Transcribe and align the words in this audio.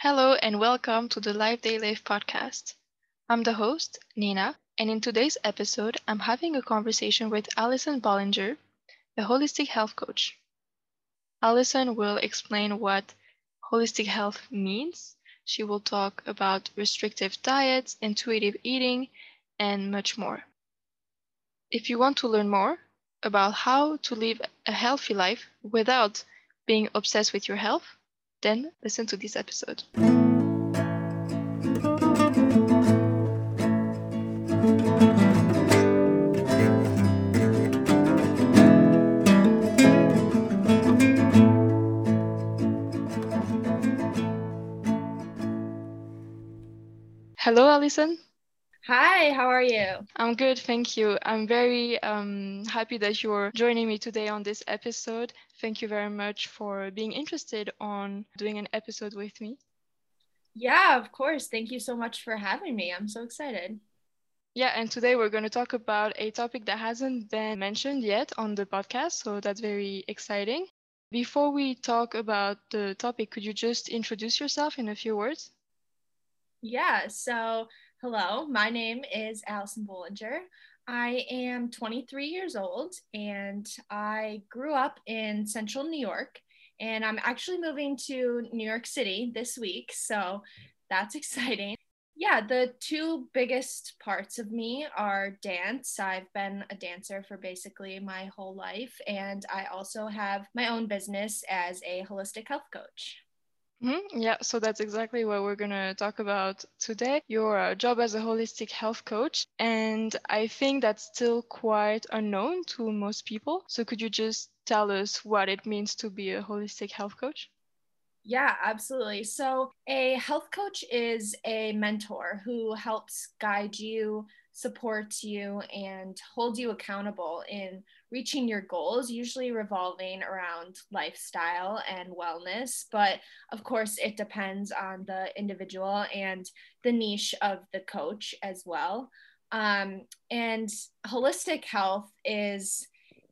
Hello 0.00 0.34
and 0.34 0.58
welcome 0.58 1.08
to 1.10 1.20
the 1.20 1.32
Life 1.32 1.62
They 1.62 1.78
Live 1.78 2.02
podcast. 2.02 2.74
I'm 3.28 3.44
the 3.44 3.52
host, 3.52 4.00
Nina, 4.16 4.58
and 4.76 4.90
in 4.90 5.00
today's 5.00 5.38
episode, 5.44 5.98
I'm 6.08 6.18
having 6.18 6.56
a 6.56 6.62
conversation 6.62 7.30
with 7.30 7.48
Allison 7.56 8.00
Bollinger, 8.00 8.56
a 9.16 9.22
holistic 9.22 9.68
health 9.68 9.94
coach. 9.94 10.36
Allison 11.42 11.96
will 11.96 12.16
explain 12.16 12.78
what 12.78 13.12
holistic 13.70 14.06
health 14.06 14.50
means. 14.50 15.16
She 15.44 15.62
will 15.62 15.80
talk 15.80 16.22
about 16.26 16.70
restrictive 16.76 17.42
diets, 17.42 17.98
intuitive 18.00 18.56
eating, 18.64 19.08
and 19.58 19.90
much 19.90 20.16
more. 20.16 20.44
If 21.72 21.90
you 21.90 21.98
want 21.98 22.16
to 22.18 22.28
learn 22.28 22.48
more 22.48 22.78
about 23.24 23.54
how 23.54 23.96
to 23.96 24.14
live 24.14 24.40
a 24.66 24.72
healthy 24.72 25.14
life 25.14 25.46
without 25.62 26.22
being 26.64 26.88
obsessed 26.94 27.32
with 27.32 27.48
your 27.48 27.56
health, 27.56 27.96
then 28.42 28.72
listen 28.82 29.06
to 29.06 29.16
this 29.16 29.36
episode. 29.36 29.82
Hello, 47.38 47.66
Allison. 47.68 48.18
Hi, 48.90 49.30
how 49.30 49.46
are 49.46 49.62
you? 49.62 50.04
I'm 50.16 50.34
good, 50.34 50.58
thank 50.58 50.96
you. 50.96 51.16
I'm 51.22 51.46
very 51.46 52.02
um, 52.02 52.64
happy 52.64 52.98
that 52.98 53.22
you're 53.22 53.52
joining 53.54 53.86
me 53.86 53.98
today 53.98 54.26
on 54.26 54.42
this 54.42 54.64
episode. 54.66 55.32
Thank 55.60 55.80
you 55.80 55.86
very 55.86 56.10
much 56.10 56.48
for 56.48 56.90
being 56.90 57.12
interested 57.12 57.70
on 57.80 58.24
doing 58.36 58.58
an 58.58 58.66
episode 58.72 59.14
with 59.14 59.40
me. 59.40 59.58
Yeah, 60.56 60.98
of 60.98 61.12
course. 61.12 61.46
Thank 61.46 61.70
you 61.70 61.78
so 61.78 61.96
much 61.96 62.24
for 62.24 62.36
having 62.36 62.74
me. 62.74 62.92
I'm 62.92 63.06
so 63.06 63.22
excited. 63.22 63.78
Yeah, 64.56 64.72
and 64.74 64.90
today 64.90 65.14
we're 65.14 65.28
going 65.28 65.44
to 65.44 65.50
talk 65.50 65.72
about 65.72 66.12
a 66.16 66.32
topic 66.32 66.64
that 66.64 66.80
hasn't 66.80 67.30
been 67.30 67.60
mentioned 67.60 68.02
yet 68.02 68.32
on 68.36 68.56
the 68.56 68.66
podcast, 68.66 69.22
so 69.22 69.38
that's 69.38 69.60
very 69.60 70.02
exciting. 70.08 70.66
Before 71.12 71.52
we 71.52 71.76
talk 71.76 72.16
about 72.16 72.58
the 72.72 72.96
topic, 72.96 73.30
could 73.30 73.44
you 73.44 73.52
just 73.52 73.88
introduce 73.88 74.40
yourself 74.40 74.80
in 74.80 74.88
a 74.88 74.96
few 74.96 75.16
words? 75.16 75.52
Yeah, 76.62 77.06
so 77.06 77.68
Hello, 78.02 78.46
my 78.46 78.70
name 78.70 79.04
is 79.14 79.42
Allison 79.46 79.86
Bollinger. 79.86 80.38
I 80.88 81.26
am 81.30 81.70
23 81.70 82.28
years 82.28 82.56
old 82.56 82.94
and 83.12 83.70
I 83.90 84.40
grew 84.48 84.72
up 84.72 84.98
in 85.04 85.46
central 85.46 85.84
New 85.84 86.00
York. 86.00 86.40
And 86.80 87.04
I'm 87.04 87.18
actually 87.22 87.58
moving 87.58 87.98
to 88.06 88.48
New 88.54 88.66
York 88.66 88.86
City 88.86 89.32
this 89.34 89.58
week. 89.58 89.92
So 89.94 90.42
that's 90.88 91.14
exciting. 91.14 91.76
Yeah, 92.16 92.40
the 92.40 92.72
two 92.80 93.28
biggest 93.34 93.96
parts 94.02 94.38
of 94.38 94.50
me 94.50 94.86
are 94.96 95.36
dance. 95.42 96.00
I've 96.00 96.32
been 96.32 96.64
a 96.70 96.76
dancer 96.76 97.22
for 97.28 97.36
basically 97.36 98.00
my 98.00 98.30
whole 98.34 98.54
life. 98.54 98.98
And 99.06 99.44
I 99.54 99.66
also 99.66 100.06
have 100.06 100.46
my 100.54 100.68
own 100.68 100.86
business 100.86 101.44
as 101.50 101.82
a 101.82 102.06
holistic 102.08 102.48
health 102.48 102.70
coach. 102.72 103.18
Mm-hmm. 103.82 104.20
Yeah, 104.20 104.36
so 104.42 104.58
that's 104.58 104.80
exactly 104.80 105.24
what 105.24 105.42
we're 105.42 105.54
going 105.56 105.70
to 105.70 105.94
talk 105.94 106.18
about 106.18 106.64
today 106.78 107.22
your 107.28 107.58
uh, 107.58 107.74
job 107.74 107.98
as 108.00 108.14
a 108.14 108.20
holistic 108.20 108.70
health 108.70 109.04
coach. 109.04 109.46
And 109.58 110.14
I 110.28 110.46
think 110.46 110.82
that's 110.82 111.04
still 111.04 111.42
quite 111.42 112.06
unknown 112.10 112.64
to 112.76 112.90
most 112.92 113.26
people. 113.26 113.64
So, 113.68 113.84
could 113.84 114.00
you 114.00 114.10
just 114.10 114.50
tell 114.66 114.90
us 114.90 115.24
what 115.24 115.48
it 115.48 115.66
means 115.66 115.94
to 115.96 116.10
be 116.10 116.32
a 116.32 116.42
holistic 116.42 116.92
health 116.92 117.16
coach? 117.18 117.50
Yeah, 118.22 118.54
absolutely. 118.62 119.24
So, 119.24 119.70
a 119.86 120.14
health 120.14 120.50
coach 120.50 120.84
is 120.90 121.34
a 121.44 121.72
mentor 121.72 122.42
who 122.44 122.74
helps 122.74 123.28
guide 123.40 123.78
you, 123.78 124.26
supports 124.52 125.24
you, 125.24 125.60
and 125.74 126.16
holds 126.34 126.58
you 126.58 126.70
accountable 126.70 127.42
in 127.48 127.82
reaching 128.10 128.48
your 128.48 128.62
goals, 128.62 129.10
usually 129.10 129.52
revolving 129.52 130.22
around 130.22 130.76
lifestyle 130.90 131.82
and 131.88 132.08
wellness. 132.10 132.84
But 132.90 133.20
of 133.52 133.62
course, 133.64 133.98
it 133.98 134.16
depends 134.16 134.72
on 134.72 135.04
the 135.06 135.28
individual 135.38 136.04
and 136.14 136.48
the 136.82 136.92
niche 136.92 137.34
of 137.42 137.58
the 137.72 137.80
coach 137.80 138.34
as 138.42 138.62
well. 138.66 139.10
Um, 139.52 140.02
and 140.30 140.68
holistic 141.06 141.64
health 141.64 142.10
is 142.24 142.86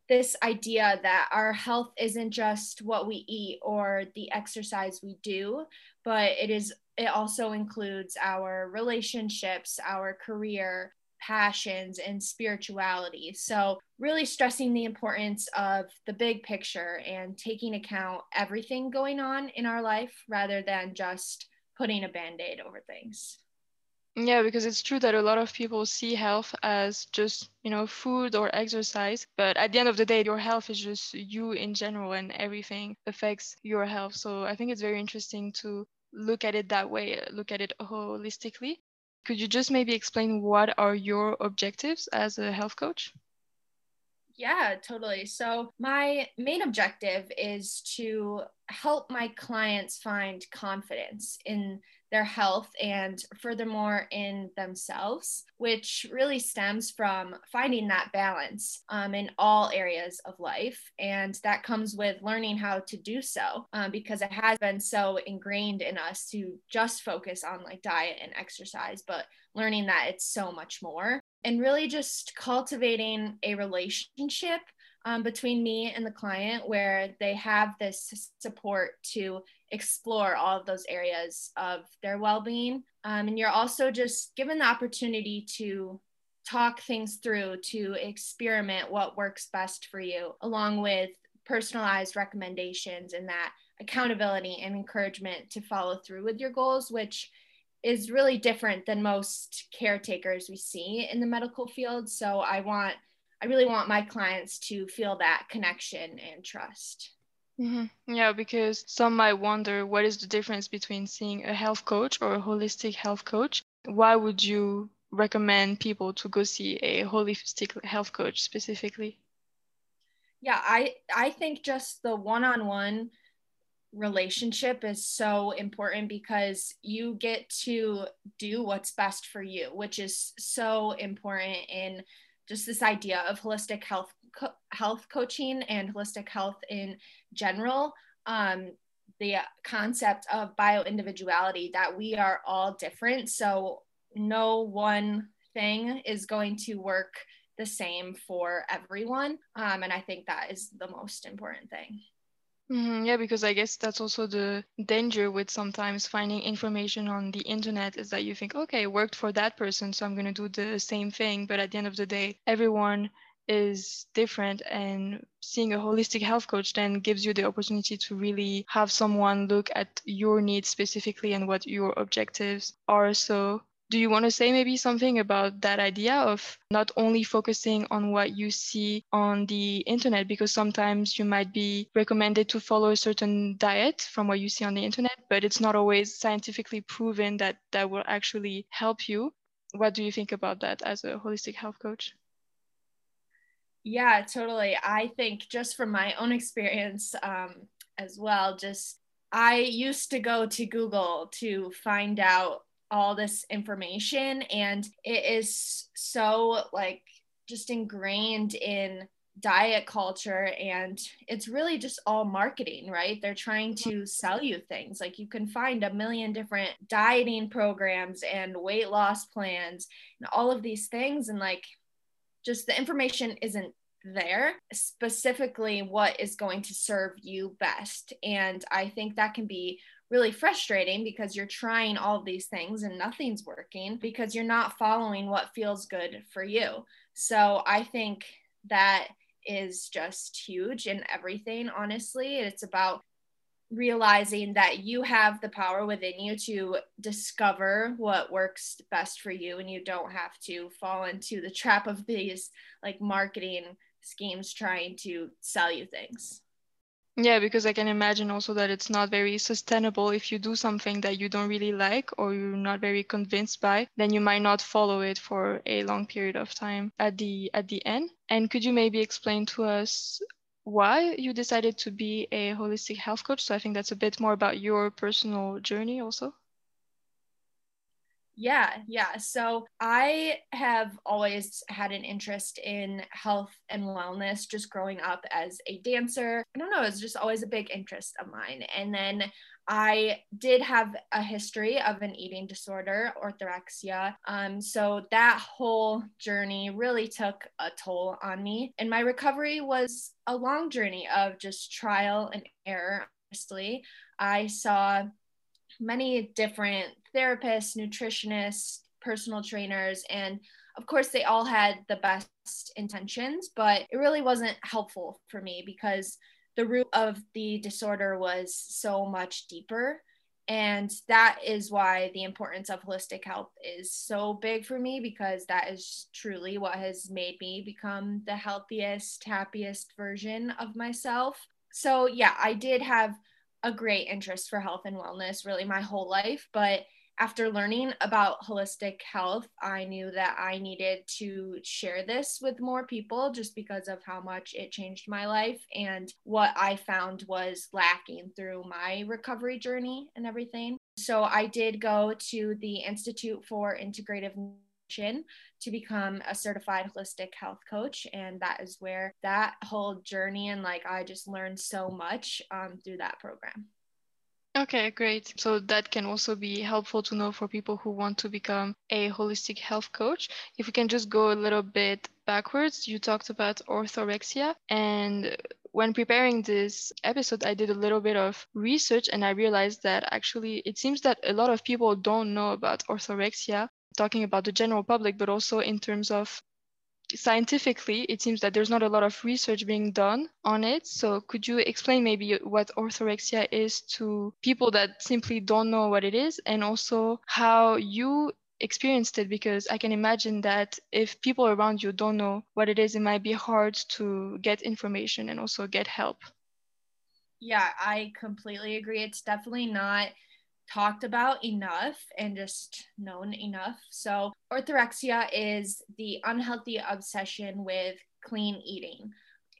this 0.08 0.36
idea 0.42 0.98
that 1.02 1.28
our 1.32 1.52
health 1.52 1.92
isn't 1.98 2.30
just 2.30 2.82
what 2.82 3.06
we 3.06 3.24
eat 3.28 3.58
or 3.62 4.04
the 4.14 4.32
exercise 4.32 5.00
we 5.02 5.18
do, 5.22 5.64
but 6.04 6.30
it 6.32 6.50
is 6.50 6.72
it 6.96 7.06
also 7.06 7.52
includes 7.52 8.16
our 8.20 8.68
relationships, 8.72 9.78
our 9.86 10.14
career, 10.14 10.94
passions, 11.20 12.00
and 12.00 12.20
spirituality. 12.20 13.32
So, 13.34 13.78
really 13.98 14.24
stressing 14.24 14.72
the 14.72 14.84
importance 14.84 15.48
of 15.56 15.86
the 16.06 16.12
big 16.12 16.42
picture 16.42 17.00
and 17.06 17.36
taking 17.36 17.74
account 17.74 18.22
everything 18.34 18.90
going 18.90 19.20
on 19.20 19.48
in 19.50 19.66
our 19.66 19.82
life 19.82 20.24
rather 20.28 20.62
than 20.62 20.94
just 20.94 21.48
putting 21.76 22.04
a 22.04 22.08
band 22.08 22.40
aid 22.40 22.60
over 22.60 22.80
things. 22.86 23.38
Yeah, 24.16 24.42
because 24.42 24.66
it's 24.66 24.82
true 24.82 24.98
that 24.98 25.14
a 25.14 25.22
lot 25.22 25.38
of 25.38 25.52
people 25.52 25.86
see 25.86 26.14
health 26.16 26.52
as 26.64 27.04
just, 27.06 27.50
you 27.62 27.70
know, 27.70 27.86
food 27.86 28.34
or 28.34 28.54
exercise. 28.54 29.26
But 29.36 29.56
at 29.56 29.72
the 29.72 29.78
end 29.78 29.88
of 29.88 29.96
the 29.96 30.04
day, 30.06 30.24
your 30.24 30.38
health 30.38 30.70
is 30.70 30.80
just 30.80 31.14
you 31.14 31.52
in 31.52 31.72
general 31.72 32.12
and 32.12 32.32
everything 32.32 32.96
affects 33.06 33.54
your 33.62 33.86
health. 33.86 34.16
So 34.16 34.42
I 34.44 34.56
think 34.56 34.72
it's 34.72 34.80
very 34.80 34.98
interesting 34.98 35.52
to 35.62 35.86
look 36.12 36.44
at 36.44 36.56
it 36.56 36.68
that 36.70 36.90
way, 36.90 37.22
look 37.30 37.52
at 37.52 37.60
it 37.60 37.72
holistically. 37.80 38.78
Could 39.24 39.40
you 39.40 39.46
just 39.46 39.70
maybe 39.70 39.94
explain 39.94 40.42
what 40.42 40.76
are 40.78 40.94
your 40.96 41.36
objectives 41.40 42.08
as 42.08 42.38
a 42.38 42.50
health 42.50 42.74
coach? 42.74 43.14
Yeah, 44.38 44.76
totally. 44.80 45.26
So, 45.26 45.72
my 45.80 46.28
main 46.38 46.62
objective 46.62 47.28
is 47.36 47.82
to 47.96 48.42
help 48.68 49.10
my 49.10 49.28
clients 49.36 49.98
find 49.98 50.44
confidence 50.52 51.38
in 51.44 51.80
their 52.12 52.22
health 52.24 52.70
and 52.80 53.20
furthermore 53.40 54.06
in 54.12 54.48
themselves, 54.56 55.44
which 55.56 56.06
really 56.12 56.38
stems 56.38 56.92
from 56.92 57.34
finding 57.50 57.88
that 57.88 58.10
balance 58.12 58.84
um, 58.88 59.12
in 59.12 59.32
all 59.38 59.70
areas 59.74 60.20
of 60.24 60.38
life. 60.38 60.80
And 61.00 61.38
that 61.42 61.64
comes 61.64 61.96
with 61.96 62.22
learning 62.22 62.58
how 62.58 62.78
to 62.86 62.96
do 62.96 63.20
so 63.20 63.66
um, 63.72 63.90
because 63.90 64.22
it 64.22 64.32
has 64.32 64.56
been 64.58 64.78
so 64.80 65.18
ingrained 65.26 65.82
in 65.82 65.98
us 65.98 66.28
to 66.30 66.54
just 66.70 67.02
focus 67.02 67.42
on 67.42 67.64
like 67.64 67.82
diet 67.82 68.18
and 68.22 68.32
exercise, 68.36 69.02
but 69.06 69.26
learning 69.54 69.86
that 69.86 70.06
it's 70.10 70.24
so 70.32 70.52
much 70.52 70.78
more 70.80 71.20
and 71.44 71.60
really 71.60 71.88
just 71.88 72.34
cultivating 72.36 73.38
a 73.42 73.54
relationship 73.54 74.60
um, 75.04 75.22
between 75.22 75.62
me 75.62 75.92
and 75.94 76.04
the 76.04 76.10
client 76.10 76.68
where 76.68 77.14
they 77.20 77.34
have 77.34 77.74
this 77.78 78.30
support 78.40 79.02
to 79.02 79.40
explore 79.70 80.34
all 80.34 80.58
of 80.58 80.66
those 80.66 80.84
areas 80.88 81.50
of 81.56 81.84
their 82.02 82.18
well-being. 82.18 82.82
Um, 83.04 83.28
and 83.28 83.38
you're 83.38 83.48
also 83.48 83.90
just 83.90 84.34
given 84.36 84.58
the 84.58 84.66
opportunity 84.66 85.46
to 85.56 86.00
talk 86.48 86.80
things 86.80 87.16
through 87.22 87.56
to 87.62 87.94
experiment 88.00 88.90
what 88.90 89.16
works 89.16 89.48
best 89.52 89.88
for 89.90 90.00
you 90.00 90.34
along 90.40 90.80
with 90.80 91.10
personalized 91.44 92.16
recommendations 92.16 93.12
and 93.12 93.28
that 93.28 93.52
accountability 93.80 94.60
and 94.62 94.74
encouragement 94.74 95.50
to 95.50 95.60
follow 95.60 95.96
through 95.96 96.24
with 96.24 96.38
your 96.40 96.50
goals 96.50 96.90
which 96.90 97.30
is 97.82 98.10
really 98.10 98.38
different 98.38 98.86
than 98.86 99.02
most 99.02 99.68
caretakers 99.78 100.48
we 100.48 100.56
see 100.56 101.08
in 101.10 101.20
the 101.20 101.26
medical 101.26 101.66
field 101.66 102.08
so 102.08 102.40
i 102.40 102.60
want 102.60 102.94
I 103.40 103.46
really 103.46 103.66
want 103.66 103.88
my 103.88 104.02
clients 104.02 104.58
to 104.68 104.86
feel 104.88 105.16
that 105.18 105.46
connection 105.48 106.18
and 106.18 106.44
trust. 106.44 107.12
Mm-hmm. 107.60 108.14
Yeah, 108.14 108.32
because 108.32 108.84
some 108.86 109.16
might 109.16 109.34
wonder 109.34 109.86
what 109.86 110.04
is 110.04 110.18
the 110.18 110.26
difference 110.26 110.68
between 110.68 111.06
seeing 111.06 111.44
a 111.44 111.54
health 111.54 111.84
coach 111.84 112.18
or 112.20 112.34
a 112.34 112.40
holistic 112.40 112.94
health 112.94 113.24
coach. 113.24 113.62
Why 113.84 114.16
would 114.16 114.42
you 114.42 114.90
recommend 115.10 115.80
people 115.80 116.12
to 116.14 116.28
go 116.28 116.42
see 116.42 116.76
a 116.76 117.04
holistic 117.04 117.84
health 117.84 118.12
coach 118.12 118.42
specifically? 118.42 119.18
Yeah, 120.40 120.60
I 120.60 120.94
I 121.14 121.30
think 121.30 121.64
just 121.64 122.02
the 122.02 122.14
one-on-one 122.14 123.10
relationship 123.92 124.84
is 124.84 125.06
so 125.06 125.52
important 125.52 126.08
because 126.08 126.74
you 126.82 127.14
get 127.14 127.48
to 127.48 128.06
do 128.38 128.62
what's 128.62 128.92
best 128.92 129.26
for 129.26 129.42
you, 129.42 129.68
which 129.72 129.98
is 129.98 130.32
so 130.38 130.92
important 130.92 131.58
in 131.68 132.02
just 132.48 132.66
this 132.66 132.82
idea 132.82 133.24
of 133.28 133.40
holistic 133.40 133.84
health 133.84 134.12
co- 134.38 134.52
health 134.72 135.06
coaching 135.12 135.62
and 135.64 135.94
holistic 135.94 136.28
health 136.28 136.58
in 136.68 136.96
general. 137.32 137.92
Um, 138.26 138.72
the 139.20 139.36
concept 139.64 140.26
of 140.32 140.56
bio 140.56 140.82
individuality 140.82 141.70
that 141.72 141.96
we 141.96 142.14
are 142.14 142.40
all 142.46 142.76
different. 142.78 143.28
So 143.30 143.82
no 144.14 144.60
one 144.60 145.28
thing 145.54 145.98
is 146.04 146.26
going 146.26 146.56
to 146.56 146.74
work 146.74 147.14
the 147.56 147.66
same 147.66 148.14
for 148.14 148.64
everyone. 148.70 149.38
Um, 149.56 149.82
and 149.82 149.92
i 149.92 150.00
think 150.00 150.26
that 150.26 150.52
is 150.52 150.70
the 150.78 150.88
most 150.88 151.26
important 151.26 151.70
thing 151.70 152.00
Mm-hmm, 152.70 153.04
yeah, 153.06 153.16
because 153.16 153.44
I 153.44 153.52
guess 153.54 153.76
that's 153.76 154.00
also 154.00 154.26
the 154.26 154.62
danger 154.84 155.30
with 155.30 155.50
sometimes 155.50 156.06
finding 156.06 156.40
information 156.42 157.08
on 157.08 157.30
the 157.30 157.40
internet 157.40 157.96
is 157.96 158.10
that 158.10 158.24
you 158.24 158.34
think, 158.34 158.54
okay, 158.54 158.82
it 158.82 158.92
worked 158.92 159.14
for 159.14 159.32
that 159.32 159.56
person, 159.56 159.92
so 159.92 160.04
I'm 160.04 160.14
going 160.14 160.32
to 160.32 160.48
do 160.48 160.48
the 160.48 160.78
same 160.78 161.10
thing. 161.10 161.46
But 161.46 161.60
at 161.60 161.70
the 161.70 161.78
end 161.78 161.86
of 161.86 161.96
the 161.96 162.04
day, 162.06 162.40
everyone 162.46 163.10
is 163.48 164.06
different, 164.14 164.60
and 164.70 165.24
seeing 165.40 165.72
a 165.72 165.78
holistic 165.78 166.20
health 166.22 166.46
coach 166.46 166.74
then 166.74 167.00
gives 167.00 167.24
you 167.24 167.32
the 167.32 167.44
opportunity 167.44 167.96
to 167.96 168.14
really 168.14 168.66
have 168.68 168.92
someone 168.92 169.46
look 169.48 169.70
at 169.74 170.00
your 170.04 170.42
needs 170.42 170.68
specifically 170.68 171.32
and 171.32 171.48
what 171.48 171.66
your 171.66 171.94
objectives 171.96 172.74
are. 172.86 173.14
So 173.14 173.62
do 173.90 173.98
you 173.98 174.10
want 174.10 174.24
to 174.24 174.30
say 174.30 174.52
maybe 174.52 174.76
something 174.76 175.18
about 175.18 175.60
that 175.62 175.78
idea 175.80 176.14
of 176.14 176.58
not 176.70 176.90
only 176.96 177.22
focusing 177.22 177.86
on 177.90 178.12
what 178.12 178.36
you 178.36 178.50
see 178.50 179.04
on 179.12 179.46
the 179.46 179.78
internet? 179.78 180.28
Because 180.28 180.52
sometimes 180.52 181.18
you 181.18 181.24
might 181.24 181.52
be 181.52 181.88
recommended 181.94 182.48
to 182.50 182.60
follow 182.60 182.90
a 182.90 182.96
certain 182.96 183.56
diet 183.56 184.02
from 184.02 184.28
what 184.28 184.40
you 184.40 184.48
see 184.48 184.64
on 184.64 184.74
the 184.74 184.84
internet 184.84 185.18
but 185.30 185.44
it's 185.44 185.60
not 185.60 185.74
always 185.74 186.18
scientifically 186.18 186.80
proven 186.82 187.36
that 187.38 187.56
that 187.72 187.88
will 187.88 188.04
actually 188.06 188.66
help 188.70 189.08
you. 189.08 189.32
What 189.72 189.94
do 189.94 190.02
you 190.02 190.12
think 190.12 190.32
about 190.32 190.60
that 190.60 190.82
as 190.82 191.04
a 191.04 191.18
holistic 191.18 191.54
health 191.54 191.78
coach? 191.80 192.14
Yeah 193.84 194.24
totally. 194.30 194.76
I 194.82 195.10
think 195.16 195.48
just 195.48 195.76
from 195.76 195.90
my 195.90 196.14
own 196.14 196.32
experience 196.32 197.14
um, 197.22 197.68
as 197.98 198.18
well 198.18 198.56
just 198.56 199.00
i 199.32 199.56
used 199.56 200.10
to 200.10 200.18
go 200.18 200.46
to 200.46 200.64
google 200.64 201.28
to 201.32 201.70
find 201.82 202.18
out 202.18 202.62
all 202.90 203.14
this 203.14 203.44
information 203.50 204.42
and 204.42 204.86
it 205.04 205.24
is 205.38 205.88
so 205.94 206.62
like 206.72 207.02
just 207.48 207.70
ingrained 207.70 208.54
in 208.54 209.06
diet 209.40 209.86
culture 209.86 210.50
and 210.60 210.98
it's 211.26 211.48
really 211.48 211.78
just 211.78 212.00
all 212.06 212.24
marketing 212.24 212.90
right? 212.90 213.20
They're 213.20 213.34
trying 213.34 213.74
mm-hmm. 213.74 213.90
to 213.90 214.06
sell 214.06 214.42
you 214.42 214.58
things. 214.68 215.00
Like 215.00 215.18
you 215.18 215.28
can 215.28 215.46
find 215.46 215.84
a 215.84 215.92
million 215.92 216.32
different 216.32 216.70
dieting 216.88 217.50
programs 217.50 218.22
and 218.22 218.56
weight 218.56 218.90
loss 218.90 219.26
plans 219.26 219.86
and 220.20 220.28
all 220.32 220.50
of 220.50 220.62
these 220.62 220.88
things 220.88 221.28
and 221.28 221.38
like 221.38 221.64
just 222.44 222.66
the 222.66 222.76
information 222.76 223.36
isn't 223.42 223.74
there. 224.04 224.54
Specifically 224.72 225.82
what 225.82 226.18
is 226.20 226.36
going 226.36 226.62
to 226.62 226.74
serve 226.74 227.12
you 227.20 227.56
best. 227.60 228.12
And 228.22 228.64
i 228.70 228.88
think 228.88 229.16
that 229.16 229.34
can 229.34 229.46
be 229.46 229.80
really 230.10 230.32
frustrating 230.32 231.04
because 231.04 231.36
you're 231.36 231.46
trying 231.46 231.96
all 231.96 232.22
these 232.22 232.46
things 232.46 232.82
and 232.82 232.98
nothing's 232.98 233.44
working 233.44 233.98
because 234.00 234.34
you're 234.34 234.44
not 234.44 234.78
following 234.78 235.28
what 235.28 235.54
feels 235.54 235.86
good 235.86 236.22
for 236.32 236.42
you. 236.42 236.84
So 237.14 237.62
I 237.66 237.84
think 237.84 238.24
that 238.70 239.08
is 239.46 239.88
just 239.88 240.36
huge 240.36 240.86
in 240.86 241.04
everything, 241.12 241.68
honestly. 241.68 242.38
It's 242.38 242.62
about 242.62 243.02
realizing 243.70 244.54
that 244.54 244.78
you 244.78 245.02
have 245.02 245.40
the 245.40 245.48
power 245.50 245.84
within 245.84 246.18
you 246.18 246.36
to 246.36 246.78
discover 247.00 247.94
what 247.98 248.32
works 248.32 248.80
best 248.90 249.20
for 249.20 249.30
you 249.30 249.58
and 249.58 249.70
you 249.70 249.84
don't 249.84 250.10
have 250.10 250.38
to 250.40 250.70
fall 250.80 251.04
into 251.04 251.42
the 251.42 251.50
trap 251.50 251.86
of 251.86 252.06
these 252.06 252.50
like 252.82 253.00
marketing 253.00 253.64
schemes 254.00 254.54
trying 254.54 254.96
to 254.96 255.28
sell 255.40 255.70
you 255.70 255.84
things. 255.84 256.40
Yeah, 257.18 257.38
because 257.38 257.66
I 257.66 257.74
can 257.74 257.86
imagine 257.86 258.30
also 258.30 258.54
that 258.54 258.70
it's 258.70 258.88
not 258.88 259.10
very 259.10 259.36
sustainable 259.36 260.08
if 260.08 260.32
you 260.32 260.38
do 260.38 260.56
something 260.56 261.02
that 261.02 261.18
you 261.18 261.28
don't 261.28 261.48
really 261.50 261.70
like 261.72 262.08
or 262.16 262.32
you're 262.32 262.56
not 262.56 262.80
very 262.80 263.04
convinced 263.04 263.60
by, 263.60 263.88
then 263.98 264.10
you 264.10 264.20
might 264.22 264.38
not 264.40 264.62
follow 264.62 265.02
it 265.02 265.18
for 265.18 265.60
a 265.66 265.82
long 265.82 266.06
period 266.06 266.34
of 266.36 266.54
time 266.54 266.90
at 266.98 267.18
the 267.18 267.50
at 267.52 267.68
the 267.68 267.84
end. 267.84 268.08
And 268.30 268.50
could 268.50 268.64
you 268.64 268.72
maybe 268.72 269.00
explain 269.00 269.44
to 269.46 269.64
us 269.64 270.22
why 270.64 271.14
you 271.18 271.34
decided 271.34 271.76
to 271.78 271.90
be 271.90 272.26
a 272.32 272.52
holistic 272.54 272.96
health 272.96 273.22
coach? 273.22 273.42
So 273.42 273.54
I 273.54 273.58
think 273.58 273.74
that's 273.74 273.92
a 273.92 273.96
bit 273.96 274.18
more 274.18 274.32
about 274.32 274.58
your 274.60 274.90
personal 274.90 275.60
journey 275.60 276.00
also. 276.00 276.32
Yeah, 278.40 278.70
yeah. 278.86 279.16
So 279.16 279.66
I 279.80 280.36
have 280.52 280.96
always 281.04 281.64
had 281.68 281.90
an 281.90 282.04
interest 282.04 282.58
in 282.58 283.02
health 283.10 283.50
and 283.68 283.82
wellness 283.82 284.48
just 284.48 284.70
growing 284.70 285.00
up 285.00 285.24
as 285.32 285.58
a 285.66 285.78
dancer. 285.78 286.44
I 286.54 286.58
don't 286.60 286.70
know, 286.70 286.82
it's 286.82 287.00
just 287.00 287.16
always 287.16 287.42
a 287.42 287.48
big 287.48 287.68
interest 287.74 288.14
of 288.20 288.30
mine. 288.30 288.62
And 288.76 288.94
then 288.94 289.24
I 289.66 290.20
did 290.38 290.62
have 290.62 290.94
a 291.10 291.20
history 291.20 291.80
of 291.82 292.00
an 292.00 292.14
eating 292.14 292.46
disorder, 292.46 293.12
orthorexia. 293.20 294.14
Um, 294.28 294.60
so 294.60 295.06
that 295.10 295.40
whole 295.40 296.04
journey 296.20 296.70
really 296.70 297.08
took 297.08 297.44
a 297.58 297.70
toll 297.76 298.18
on 298.22 298.40
me. 298.40 298.72
And 298.78 298.88
my 298.88 299.00
recovery 299.00 299.60
was 299.60 300.12
a 300.28 300.36
long 300.36 300.70
journey 300.70 301.08
of 301.14 301.40
just 301.40 301.72
trial 301.72 302.30
and 302.32 302.48
error. 302.64 303.08
Honestly, 303.32 303.82
I 304.18 304.46
saw 304.46 305.02
many 305.80 306.32
different 306.34 306.88
therapists, 307.14 307.76
nutritionists, 307.76 308.80
personal 309.00 309.42
trainers, 309.42 310.04
and 310.10 310.40
of 310.78 310.86
course, 310.86 311.08
they 311.08 311.24
all 311.24 311.44
had 311.44 311.80
the 311.88 311.96
best 311.96 312.72
intentions, 312.76 313.50
but 313.56 313.82
it 313.90 313.96
really 313.96 314.22
wasn't 314.22 314.56
helpful 314.62 315.20
for 315.26 315.42
me 315.42 315.64
because 315.66 316.18
the 316.56 316.64
root 316.64 316.86
of 316.92 317.20
the 317.34 317.58
disorder 317.58 318.16
was 318.16 318.54
so 318.54 319.04
much 319.04 319.48
deeper. 319.48 320.00
And 320.46 320.90
that 321.08 321.40
is 321.44 321.70
why 321.70 322.10
the 322.14 322.22
importance 322.22 322.70
of 322.70 322.80
holistic 322.80 323.24
health 323.24 323.50
is 323.62 323.92
so 323.92 324.34
big 324.34 324.64
for 324.64 324.78
me 324.78 325.00
because 325.00 325.44
that 325.46 325.68
is 325.68 326.06
truly 326.14 326.58
what 326.58 326.76
has 326.76 327.10
made 327.10 327.36
me 327.40 327.62
become 327.66 328.22
the 328.24 328.36
healthiest, 328.36 329.24
happiest 329.24 329.92
version 329.96 330.52
of 330.60 330.76
myself. 330.76 331.36
So, 331.72 332.06
yeah, 332.06 332.34
I 332.40 332.54
did 332.54 332.82
have 332.82 333.14
a 333.62 333.72
great 333.72 334.06
interest 334.08 334.48
for 334.48 334.60
health 334.60 334.82
and 334.84 334.96
wellness 334.96 335.46
really 335.46 335.64
my 335.64 335.80
whole 335.80 336.08
life, 336.08 336.48
but 336.52 336.82
after 337.20 337.50
learning 337.50 337.92
about 338.00 338.44
holistic 338.44 339.02
health, 339.02 339.48
I 339.60 339.84
knew 339.84 340.12
that 340.12 340.36
I 340.38 340.58
needed 340.58 341.00
to 341.18 341.58
share 341.64 342.04
this 342.06 342.38
with 342.40 342.60
more 342.60 342.86
people 342.86 343.32
just 343.32 343.56
because 343.56 343.88
of 343.88 343.98
how 344.04 344.20
much 344.20 344.54
it 344.54 344.70
changed 344.70 345.08
my 345.08 345.26
life 345.26 345.60
and 345.74 346.12
what 346.22 346.52
I 346.56 346.76
found 346.76 347.24
was 347.26 347.68
lacking 347.72 348.30
through 348.36 348.64
my 348.68 349.04
recovery 349.08 349.58
journey 349.58 350.08
and 350.14 350.26
everything. 350.26 350.78
So 350.96 351.24
I 351.24 351.46
did 351.46 351.80
go 351.80 352.14
to 352.30 352.54
the 352.60 352.76
Institute 352.76 353.44
for 353.48 353.76
Integrative 353.76 354.36
to 354.88 355.70
become 355.70 356.22
a 356.28 356.34
certified 356.34 356.90
holistic 356.94 357.34
health 357.38 357.58
coach 357.68 358.06
and 358.12 358.40
that 358.40 358.60
is 358.62 358.76
where 358.80 359.14
that 359.22 359.54
whole 359.64 359.96
journey 360.02 360.48
and 360.48 360.62
like 360.62 360.84
i 360.86 361.02
just 361.04 361.28
learned 361.28 361.58
so 361.58 361.88
much 361.88 362.42
um, 362.50 362.76
through 362.84 362.96
that 362.96 363.18
program 363.18 363.66
Okay, 364.56 364.90
great. 364.90 365.32
So 365.38 365.60
that 365.60 365.90
can 365.90 366.04
also 366.04 366.34
be 366.34 366.60
helpful 366.60 367.00
to 367.04 367.14
know 367.14 367.30
for 367.30 367.46
people 367.46 367.76
who 367.76 367.90
want 367.90 368.18
to 368.18 368.28
become 368.28 368.74
a 368.90 369.08
holistic 369.10 369.58
health 369.58 369.92
coach. 369.92 370.30
If 370.56 370.66
we 370.66 370.72
can 370.72 370.88
just 370.88 371.08
go 371.08 371.30
a 371.30 371.38
little 371.38 371.62
bit 371.62 372.08
backwards, 372.26 372.88
you 372.88 372.98
talked 372.98 373.30
about 373.30 373.60
orthorexia. 373.68 374.56
And 374.68 375.36
when 375.70 375.92
preparing 375.94 376.42
this 376.42 376.92
episode, 377.04 377.44
I 377.44 377.54
did 377.54 377.70
a 377.70 377.74
little 377.84 378.00
bit 378.00 378.16
of 378.16 378.46
research 378.52 379.08
and 379.12 379.24
I 379.24 379.30
realized 379.30 379.84
that 379.84 380.08
actually 380.10 380.58
it 380.66 380.76
seems 380.76 381.02
that 381.02 381.20
a 381.22 381.32
lot 381.32 381.50
of 381.50 381.62
people 381.62 381.94
don't 381.94 382.34
know 382.34 382.50
about 382.50 382.82
orthorexia, 382.88 383.68
talking 383.98 384.24
about 384.24 384.44
the 384.44 384.52
general 384.52 384.82
public, 384.82 385.18
but 385.18 385.28
also 385.28 385.58
in 385.60 385.78
terms 385.78 386.10
of 386.10 386.42
scientifically, 387.14 388.02
it 388.02 388.22
seems 388.22 388.40
that 388.40 388.54
there's 388.54 388.70
not 388.70 388.82
a 388.82 388.88
lot 388.88 389.02
of 389.02 389.24
research 389.24 389.66
being 389.66 389.92
done 389.92 390.28
on 390.44 390.64
it. 390.64 390.86
So, 390.86 391.20
could 391.20 391.46
you 391.48 391.58
explain 391.58 392.04
maybe 392.04 392.38
what 392.42 392.70
orthorexia 392.76 393.48
is 393.50 393.80
to 393.96 394.32
people 394.42 394.70
that 394.72 395.02
simply 395.02 395.40
don't 395.40 395.70
know 395.70 395.88
what 395.88 396.04
it 396.04 396.14
is, 396.14 396.40
and 396.46 396.62
also 396.62 397.20
how 397.26 397.76
you 397.76 398.32
experienced 398.60 399.18
it? 399.18 399.28
Because 399.28 399.68
I 399.68 399.78
can 399.78 399.92
imagine 399.92 400.40
that 400.42 400.78
if 400.92 401.20
people 401.20 401.46
around 401.48 401.82
you 401.82 401.92
don't 401.92 402.16
know 402.16 402.44
what 402.54 402.68
it 402.68 402.78
is, 402.78 402.94
it 402.94 403.02
might 403.02 403.22
be 403.22 403.32
hard 403.32 403.74
to 403.96 404.38
get 404.42 404.62
information 404.62 405.28
and 405.28 405.40
also 405.40 405.66
get 405.66 405.86
help. 405.86 406.18
Yeah, 407.40 407.68
I 407.80 408.12
completely 408.18 408.76
agree. 408.76 409.02
It's 409.02 409.22
definitely 409.22 409.66
not 409.66 410.08
talked 410.72 411.04
about 411.04 411.44
enough 411.44 411.96
and 412.16 412.36
just 412.36 412.86
known 412.98 413.34
enough. 413.34 413.78
So, 413.90 414.32
orthorexia 414.52 415.28
is 415.32 415.82
the 415.96 416.18
unhealthy 416.24 416.80
obsession 416.88 417.64
with 417.64 417.96
clean 418.24 418.60
eating. 418.64 419.10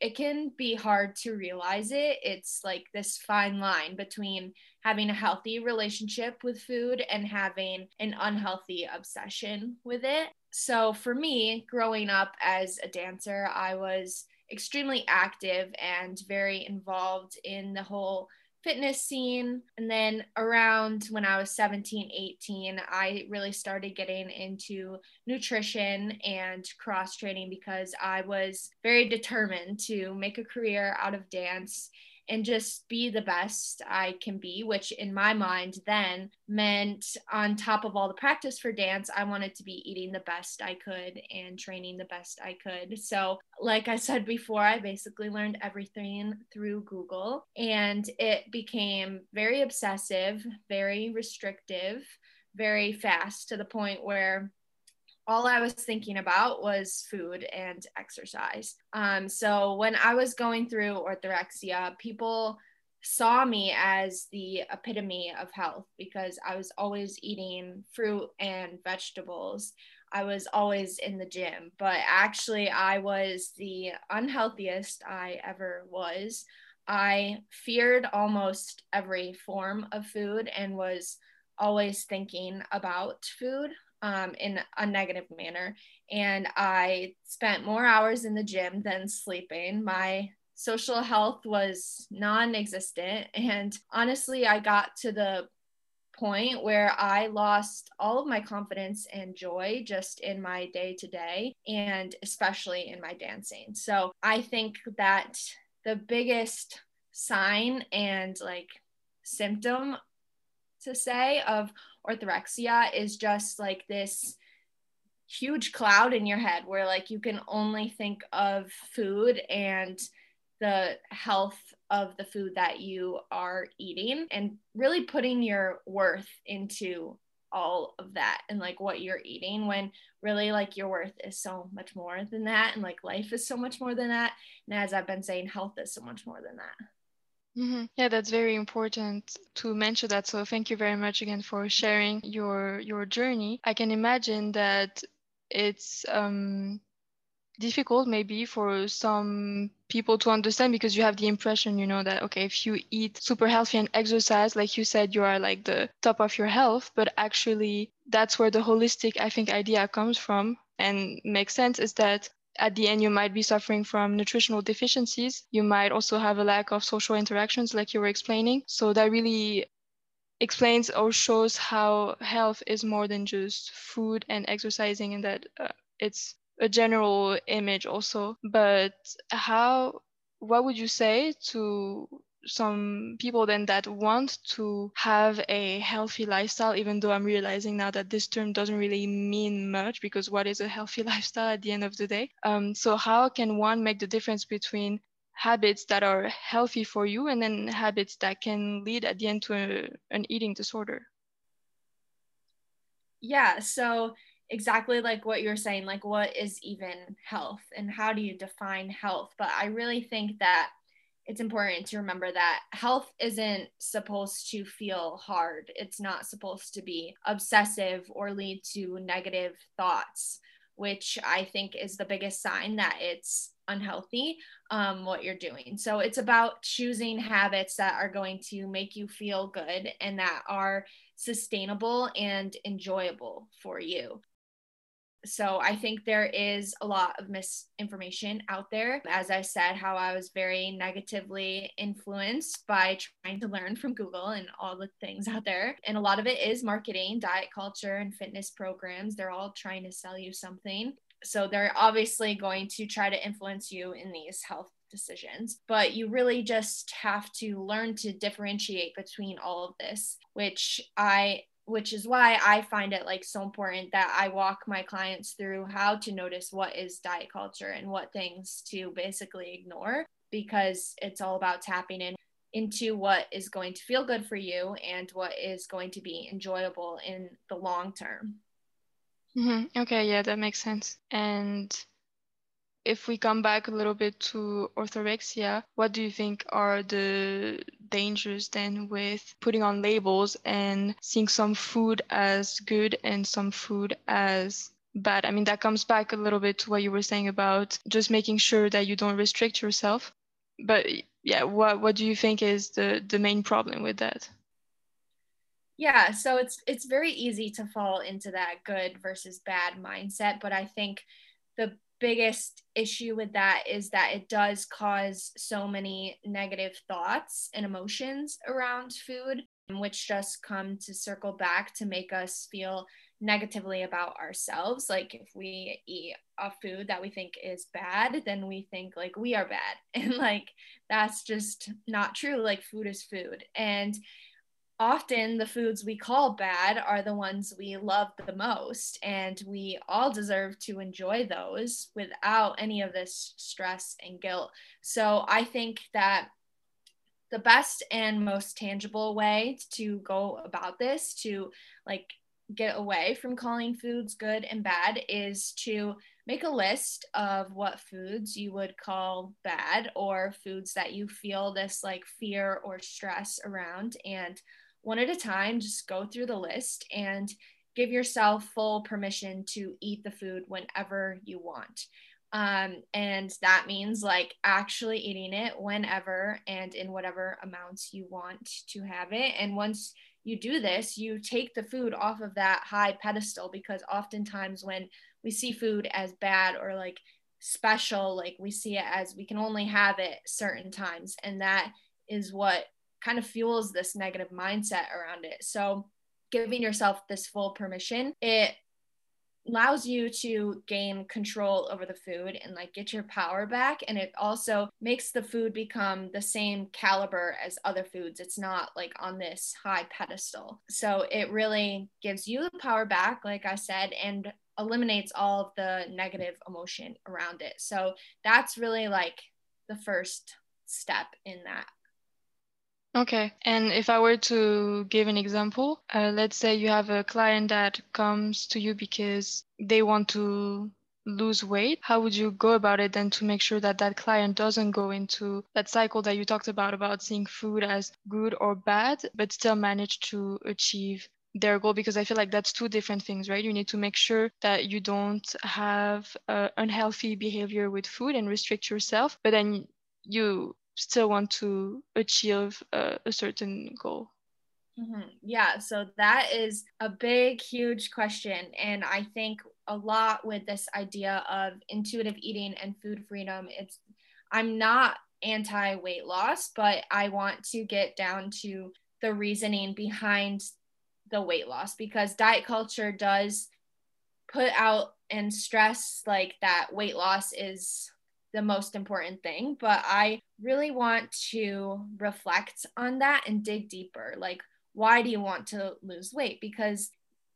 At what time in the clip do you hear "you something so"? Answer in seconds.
250.19-251.49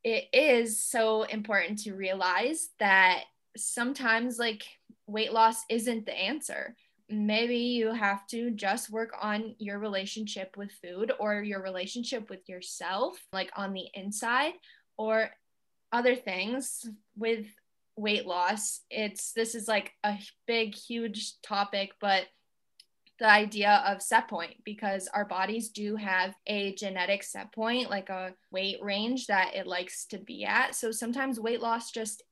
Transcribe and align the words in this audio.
it 0.04 0.24
is 0.32 0.84
so 0.84 1.22
important 1.22 1.78
to 1.80 1.94
realize 1.94 2.68
that 2.78 3.24
sometimes, 3.56 4.38
like, 4.38 4.62
weight 5.06 5.32
loss 5.32 5.62
isn't 5.68 6.06
the 6.06 6.18
answer. 6.18 6.74
Maybe 7.08 7.56
you 7.56 7.92
have 7.92 8.26
to 8.28 8.50
just 8.50 8.90
work 8.90 9.10
on 9.20 9.54
your 9.58 9.78
relationship 9.78 10.56
with 10.56 10.72
food 10.82 11.12
or 11.18 11.42
your 11.42 11.62
relationship 11.62 12.30
with 12.30 12.48
yourself, 12.48 13.18
like 13.32 13.50
on 13.56 13.72
the 13.74 13.86
inside, 13.94 14.54
or 14.96 15.30
other 15.92 16.16
things 16.16 16.86
with 17.16 17.46
weight 18.02 18.26
loss. 18.26 18.80
It's 18.90 19.32
this 19.32 19.54
is 19.54 19.68
like 19.68 19.92
a 20.04 20.18
big, 20.46 20.74
huge 20.74 21.40
topic, 21.42 21.92
but 22.00 22.24
the 23.18 23.30
idea 23.30 23.84
of 23.86 24.02
set 24.02 24.28
point 24.28 24.56
because 24.64 25.08
our 25.14 25.24
bodies 25.24 25.68
do 25.68 25.94
have 25.94 26.34
a 26.46 26.74
genetic 26.74 27.22
set 27.22 27.52
point, 27.52 27.88
like 27.88 28.08
a 28.08 28.34
weight 28.50 28.78
range 28.82 29.28
that 29.28 29.54
it 29.54 29.66
likes 29.66 30.06
to 30.06 30.18
be 30.18 30.44
at. 30.44 30.74
So 30.74 30.90
sometimes 30.90 31.38
weight 31.38 31.62
loss 31.62 31.92
just 31.92 32.24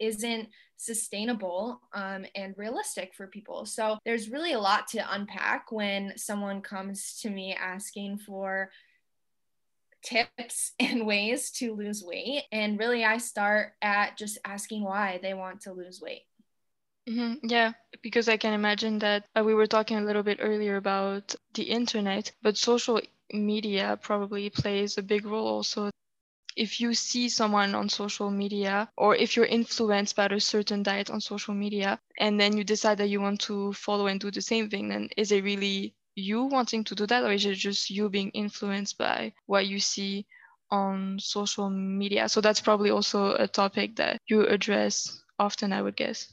isn't 0.00 0.48
sustainable 0.76 1.80
um, 1.94 2.26
and 2.34 2.58
realistic 2.58 3.14
for 3.14 3.28
people. 3.28 3.64
So 3.66 3.98
there's 4.04 4.30
really 4.30 4.52
a 4.52 4.58
lot 4.58 4.88
to 4.88 5.14
unpack 5.14 5.70
when 5.70 6.14
someone 6.16 6.60
comes 6.60 7.20
to 7.20 7.30
me 7.30 7.54
asking 7.54 8.18
for 8.18 8.70
tips 10.02 10.72
and 10.80 11.06
ways 11.06 11.50
to 11.52 11.74
lose 11.74 12.02
weight. 12.02 12.44
And 12.52 12.78
really, 12.78 13.04
I 13.04 13.18
start 13.18 13.72
at 13.82 14.16
just 14.16 14.38
asking 14.44 14.82
why 14.82 15.18
they 15.22 15.34
want 15.34 15.62
to 15.62 15.72
lose 15.72 16.00
weight. 16.00 16.22
Mm-hmm. 17.08 17.46
Yeah, 17.48 17.72
because 18.02 18.28
I 18.28 18.36
can 18.36 18.52
imagine 18.52 19.00
that 19.00 19.26
uh, 19.36 19.42
we 19.42 19.54
were 19.54 19.66
talking 19.66 19.96
a 19.96 20.04
little 20.04 20.22
bit 20.22 20.38
earlier 20.40 20.76
about 20.76 21.34
the 21.54 21.64
internet, 21.64 22.30
but 22.42 22.56
social 22.56 23.00
media 23.32 23.98
probably 24.00 24.50
plays 24.50 24.98
a 24.98 25.02
big 25.02 25.26
role 25.26 25.48
also. 25.48 25.90
If 26.54 26.80
you 26.80 26.94
see 26.94 27.28
someone 27.28 27.74
on 27.74 27.88
social 27.88 28.30
media, 28.30 28.88
or 28.96 29.16
if 29.16 29.36
you're 29.36 29.46
influenced 29.46 30.14
by 30.14 30.26
a 30.26 30.38
certain 30.38 30.82
diet 30.82 31.10
on 31.10 31.20
social 31.20 31.54
media, 31.54 31.98
and 32.18 32.38
then 32.38 32.56
you 32.56 32.62
decide 32.62 32.98
that 32.98 33.08
you 33.08 33.20
want 33.20 33.40
to 33.42 33.72
follow 33.72 34.06
and 34.06 34.20
do 34.20 34.30
the 34.30 34.42
same 34.42 34.68
thing, 34.68 34.88
then 34.88 35.08
is 35.16 35.32
it 35.32 35.42
really 35.42 35.94
you 36.14 36.44
wanting 36.44 36.84
to 36.84 36.94
do 36.94 37.06
that, 37.06 37.24
or 37.24 37.32
is 37.32 37.46
it 37.46 37.54
just 37.54 37.90
you 37.90 38.08
being 38.08 38.30
influenced 38.30 38.98
by 38.98 39.32
what 39.46 39.66
you 39.66 39.80
see 39.80 40.26
on 40.70 41.18
social 41.18 41.70
media? 41.70 42.28
So 42.28 42.40
that's 42.40 42.60
probably 42.60 42.90
also 42.90 43.34
a 43.34 43.46
topic 43.48 43.96
that 43.96 44.20
you 44.26 44.46
address 44.46 45.22
often, 45.38 45.72
I 45.72 45.82
would 45.82 45.96
guess. 45.96 46.32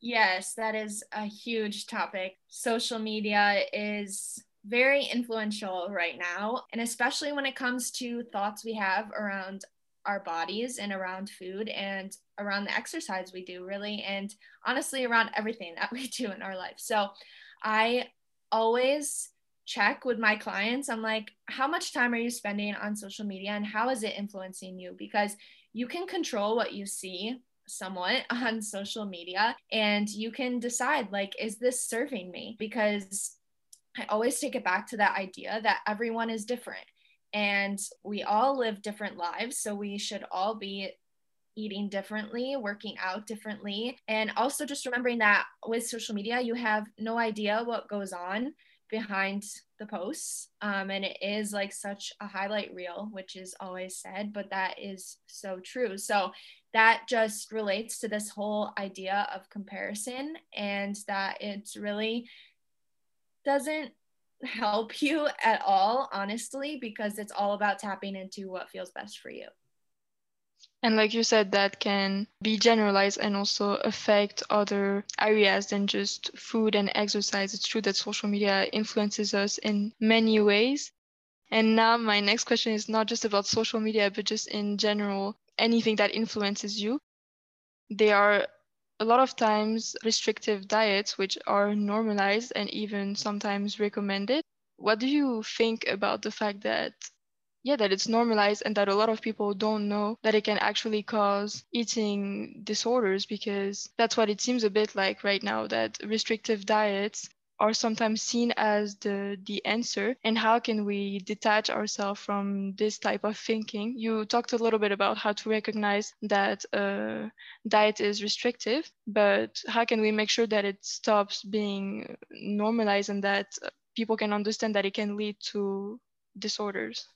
Yes, 0.00 0.54
that 0.54 0.74
is 0.74 1.02
a 1.12 1.24
huge 1.24 1.86
topic. 1.86 2.36
Social 2.48 2.98
media 2.98 3.62
is 3.72 4.42
very 4.64 5.04
influential 5.04 5.88
right 5.90 6.18
now, 6.18 6.64
and 6.72 6.80
especially 6.80 7.32
when 7.32 7.46
it 7.46 7.56
comes 7.56 7.90
to 7.92 8.22
thoughts 8.24 8.64
we 8.64 8.74
have 8.74 9.10
around 9.12 9.62
our 10.04 10.20
bodies 10.20 10.78
and 10.78 10.92
around 10.92 11.30
food 11.30 11.68
and 11.68 12.16
around 12.38 12.64
the 12.64 12.76
exercise 12.76 13.32
we 13.32 13.44
do, 13.44 13.64
really, 13.64 14.02
and 14.02 14.34
honestly, 14.64 15.04
around 15.04 15.30
everything 15.34 15.74
that 15.78 15.90
we 15.92 16.08
do 16.08 16.30
in 16.30 16.42
our 16.42 16.56
life. 16.56 16.76
So, 16.76 17.08
I 17.62 18.08
always 18.52 19.30
check 19.66 20.04
with 20.04 20.18
my 20.18 20.36
clients. 20.36 20.88
I'm 20.88 21.02
like, 21.02 21.32
how 21.46 21.66
much 21.66 21.92
time 21.92 22.14
are 22.14 22.18
you 22.18 22.30
spending 22.30 22.74
on 22.74 22.96
social 22.96 23.26
media 23.26 23.50
and 23.50 23.66
how 23.66 23.90
is 23.90 24.02
it 24.02 24.14
influencing 24.16 24.78
you? 24.78 24.94
Because 24.96 25.36
you 25.72 25.86
can 25.86 26.06
control 26.06 26.56
what 26.56 26.72
you 26.72 26.86
see 26.86 27.40
somewhat 27.68 28.22
on 28.30 28.62
social 28.62 29.04
media 29.04 29.56
and 29.72 30.08
you 30.08 30.30
can 30.30 30.58
decide 30.58 31.10
like 31.12 31.34
is 31.38 31.56
this 31.56 31.88
serving 31.88 32.30
me 32.30 32.56
because 32.58 33.36
i 33.98 34.04
always 34.08 34.38
take 34.38 34.54
it 34.54 34.64
back 34.64 34.86
to 34.86 34.96
that 34.96 35.18
idea 35.18 35.60
that 35.62 35.80
everyone 35.86 36.30
is 36.30 36.44
different 36.44 36.84
and 37.32 37.80
we 38.04 38.22
all 38.22 38.56
live 38.56 38.82
different 38.82 39.16
lives 39.16 39.58
so 39.58 39.74
we 39.74 39.98
should 39.98 40.24
all 40.30 40.54
be 40.54 40.90
eating 41.56 41.88
differently, 41.88 42.56
working 42.56 42.96
out 43.02 43.26
differently, 43.26 43.98
and 44.08 44.30
also 44.36 44.66
just 44.66 44.86
remembering 44.86 45.18
that 45.18 45.46
with 45.66 45.86
social 45.86 46.14
media, 46.14 46.40
you 46.40 46.54
have 46.54 46.86
no 46.98 47.18
idea 47.18 47.62
what 47.64 47.88
goes 47.88 48.12
on 48.12 48.52
behind 48.88 49.44
the 49.78 49.86
posts. 49.86 50.48
Um, 50.62 50.90
and 50.90 51.04
it 51.04 51.18
is 51.20 51.52
like 51.52 51.72
such 51.72 52.12
a 52.20 52.26
highlight 52.26 52.72
reel, 52.74 53.08
which 53.10 53.36
is 53.36 53.54
always 53.60 53.96
said, 53.96 54.32
but 54.32 54.50
that 54.50 54.76
is 54.78 55.16
so 55.26 55.58
true. 55.62 55.98
So 55.98 56.30
that 56.72 57.02
just 57.08 57.52
relates 57.52 57.98
to 58.00 58.08
this 58.08 58.28
whole 58.28 58.72
idea 58.78 59.26
of 59.34 59.50
comparison 59.50 60.34
and 60.54 60.96
that 61.08 61.38
it's 61.40 61.76
really 61.76 62.28
doesn't 63.44 63.92
help 64.44 65.00
you 65.02 65.26
at 65.42 65.62
all, 65.64 66.08
honestly, 66.12 66.78
because 66.80 67.18
it's 67.18 67.32
all 67.32 67.54
about 67.54 67.78
tapping 67.78 68.16
into 68.16 68.50
what 68.50 68.70
feels 68.70 68.90
best 68.90 69.18
for 69.18 69.30
you. 69.30 69.46
And 70.86 70.94
like 70.94 71.14
you 71.14 71.24
said, 71.24 71.50
that 71.50 71.80
can 71.80 72.28
be 72.40 72.56
generalized 72.58 73.18
and 73.18 73.34
also 73.34 73.70
affect 73.74 74.44
other 74.48 75.04
areas 75.20 75.66
than 75.66 75.88
just 75.88 76.38
food 76.38 76.76
and 76.76 76.92
exercise. 76.94 77.52
It's 77.54 77.66
true 77.66 77.80
that 77.80 77.96
social 77.96 78.28
media 78.28 78.66
influences 78.72 79.34
us 79.34 79.58
in 79.58 79.92
many 79.98 80.38
ways. 80.38 80.92
And 81.50 81.74
now, 81.74 81.96
my 81.96 82.20
next 82.20 82.44
question 82.44 82.72
is 82.72 82.88
not 82.88 83.08
just 83.08 83.24
about 83.24 83.46
social 83.46 83.80
media, 83.80 84.12
but 84.12 84.26
just 84.26 84.46
in 84.46 84.78
general, 84.78 85.36
anything 85.58 85.96
that 85.96 86.14
influences 86.14 86.80
you. 86.80 87.00
There 87.90 88.16
are 88.16 88.46
a 89.00 89.04
lot 89.04 89.18
of 89.18 89.34
times 89.34 89.96
restrictive 90.04 90.68
diets, 90.68 91.18
which 91.18 91.36
are 91.48 91.74
normalized 91.74 92.52
and 92.54 92.70
even 92.70 93.16
sometimes 93.16 93.80
recommended. 93.80 94.44
What 94.76 95.00
do 95.00 95.08
you 95.08 95.42
think 95.42 95.84
about 95.88 96.22
the 96.22 96.30
fact 96.30 96.60
that 96.60 96.92
yeah 97.66 97.76
that 97.76 97.92
it's 97.92 98.08
normalized 98.08 98.62
and 98.64 98.76
that 98.76 98.88
a 98.88 98.94
lot 98.94 99.08
of 99.08 99.20
people 99.20 99.52
don't 99.52 99.88
know 99.88 100.16
that 100.22 100.36
it 100.36 100.44
can 100.44 100.58
actually 100.58 101.02
cause 101.02 101.64
eating 101.72 102.60
disorders 102.62 103.26
because 103.26 103.90
that's 103.98 104.16
what 104.16 104.30
it 104.30 104.40
seems 104.40 104.62
a 104.64 104.70
bit 104.70 104.94
like 104.94 105.24
right 105.24 105.42
now 105.42 105.66
that 105.66 105.98
restrictive 106.04 106.64
diets 106.64 107.28
are 107.58 107.72
sometimes 107.72 108.22
seen 108.22 108.52
as 108.58 108.96
the 108.96 109.36
the 109.46 109.64
answer. 109.64 110.14
And 110.24 110.36
how 110.38 110.60
can 110.60 110.84
we 110.84 111.20
detach 111.20 111.70
ourselves 111.70 112.20
from 112.20 112.74
this 112.76 112.98
type 112.98 113.24
of 113.24 113.36
thinking? 113.38 113.94
You 113.96 114.26
talked 114.26 114.52
a 114.52 114.58
little 114.58 114.78
bit 114.78 114.92
about 114.92 115.16
how 115.16 115.32
to 115.32 115.48
recognize 115.50 116.12
that 116.22 116.64
uh, 116.74 117.30
diet 117.66 118.00
is 118.00 118.22
restrictive 118.22 118.90
but 119.06 119.60
how 119.68 119.84
can 119.86 120.00
we 120.02 120.12
make 120.12 120.30
sure 120.30 120.46
that 120.46 120.66
it 120.66 120.84
stops 120.84 121.42
being 121.42 122.16
normalized 122.30 123.08
and 123.08 123.24
that 123.24 123.46
people 123.96 124.16
can 124.16 124.32
understand 124.34 124.74
that 124.74 124.84
it 124.86 124.94
can 124.94 125.16
lead 125.16 125.36
to 125.40 125.98
disorders 126.38 127.08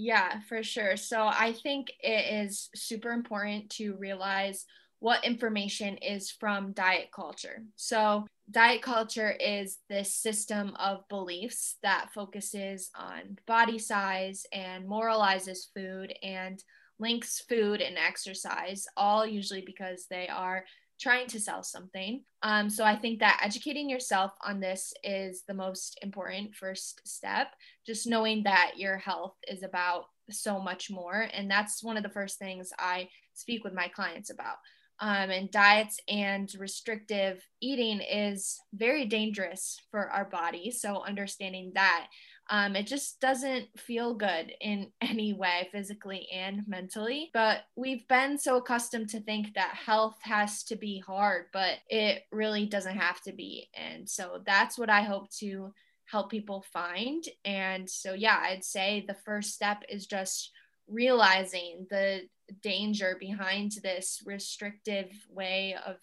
yeah, 0.00 0.40
for 0.48 0.62
sure. 0.62 0.96
So 0.96 1.26
I 1.26 1.52
think 1.52 1.92
it 2.00 2.46
is 2.46 2.70
super 2.74 3.10
important 3.10 3.68
to 3.72 3.96
realize 3.96 4.64
what 4.98 5.24
information 5.24 5.98
is 5.98 6.30
from 6.30 6.72
diet 6.72 7.10
culture. 7.14 7.62
So, 7.76 8.26
diet 8.50 8.82
culture 8.82 9.30
is 9.30 9.78
this 9.88 10.14
system 10.14 10.74
of 10.78 11.08
beliefs 11.08 11.76
that 11.82 12.12
focuses 12.14 12.90
on 12.94 13.38
body 13.46 13.78
size 13.78 14.44
and 14.52 14.86
moralizes 14.86 15.66
food 15.74 16.12
and 16.22 16.62
links 16.98 17.42
food 17.48 17.80
and 17.80 17.96
exercise, 17.96 18.86
all 18.96 19.26
usually 19.26 19.62
because 19.62 20.06
they 20.10 20.28
are 20.28 20.64
trying 21.00 21.26
to 21.28 21.40
sell 21.40 21.62
something. 21.62 22.22
Um, 22.42 22.68
so 22.68 22.84
I 22.84 22.96
think 22.96 23.20
that 23.20 23.40
educating 23.42 23.88
yourself 23.88 24.32
on 24.46 24.60
this 24.60 24.92
is 25.02 25.42
the 25.48 25.54
most 25.54 25.98
important 26.02 26.54
first 26.54 27.00
step. 27.06 27.48
Just 27.86 28.06
knowing 28.06 28.42
that 28.44 28.72
your 28.76 28.98
health 28.98 29.34
is 29.48 29.62
about 29.62 30.04
so 30.30 30.60
much 30.60 30.90
more. 30.90 31.28
And 31.32 31.50
that's 31.50 31.82
one 31.82 31.96
of 31.96 32.02
the 32.02 32.10
first 32.10 32.38
things 32.38 32.70
I 32.78 33.08
speak 33.34 33.64
with 33.64 33.72
my 33.72 33.88
clients 33.88 34.30
about. 34.30 34.56
Um, 35.02 35.30
and 35.30 35.50
diets 35.50 35.98
and 36.08 36.52
restrictive 36.58 37.42
eating 37.62 38.00
is 38.00 38.60
very 38.74 39.06
dangerous 39.06 39.78
for 39.90 40.10
our 40.10 40.26
body. 40.26 40.70
So 40.70 41.02
understanding 41.02 41.72
that 41.74 42.08
um, 42.50 42.74
it 42.74 42.88
just 42.88 43.20
doesn't 43.20 43.68
feel 43.78 44.14
good 44.14 44.52
in 44.60 44.88
any 45.00 45.32
way, 45.32 45.68
physically 45.72 46.28
and 46.32 46.66
mentally. 46.66 47.30
But 47.32 47.60
we've 47.76 48.06
been 48.08 48.36
so 48.36 48.56
accustomed 48.56 49.08
to 49.10 49.20
think 49.20 49.54
that 49.54 49.74
health 49.74 50.18
has 50.22 50.64
to 50.64 50.76
be 50.76 50.98
hard, 50.98 51.46
but 51.52 51.78
it 51.88 52.24
really 52.32 52.66
doesn't 52.66 52.96
have 52.96 53.22
to 53.22 53.32
be. 53.32 53.70
And 53.74 54.08
so 54.08 54.42
that's 54.44 54.76
what 54.76 54.90
I 54.90 55.02
hope 55.02 55.30
to 55.38 55.72
help 56.06 56.30
people 56.30 56.64
find. 56.72 57.24
And 57.44 57.88
so, 57.88 58.14
yeah, 58.14 58.38
I'd 58.42 58.64
say 58.64 59.04
the 59.06 59.14
first 59.14 59.54
step 59.54 59.84
is 59.88 60.06
just 60.06 60.50
realizing 60.88 61.86
the 61.88 62.22
danger 62.62 63.16
behind 63.20 63.72
this 63.82 64.20
restrictive 64.26 65.12
way 65.30 65.76
of 65.86 65.96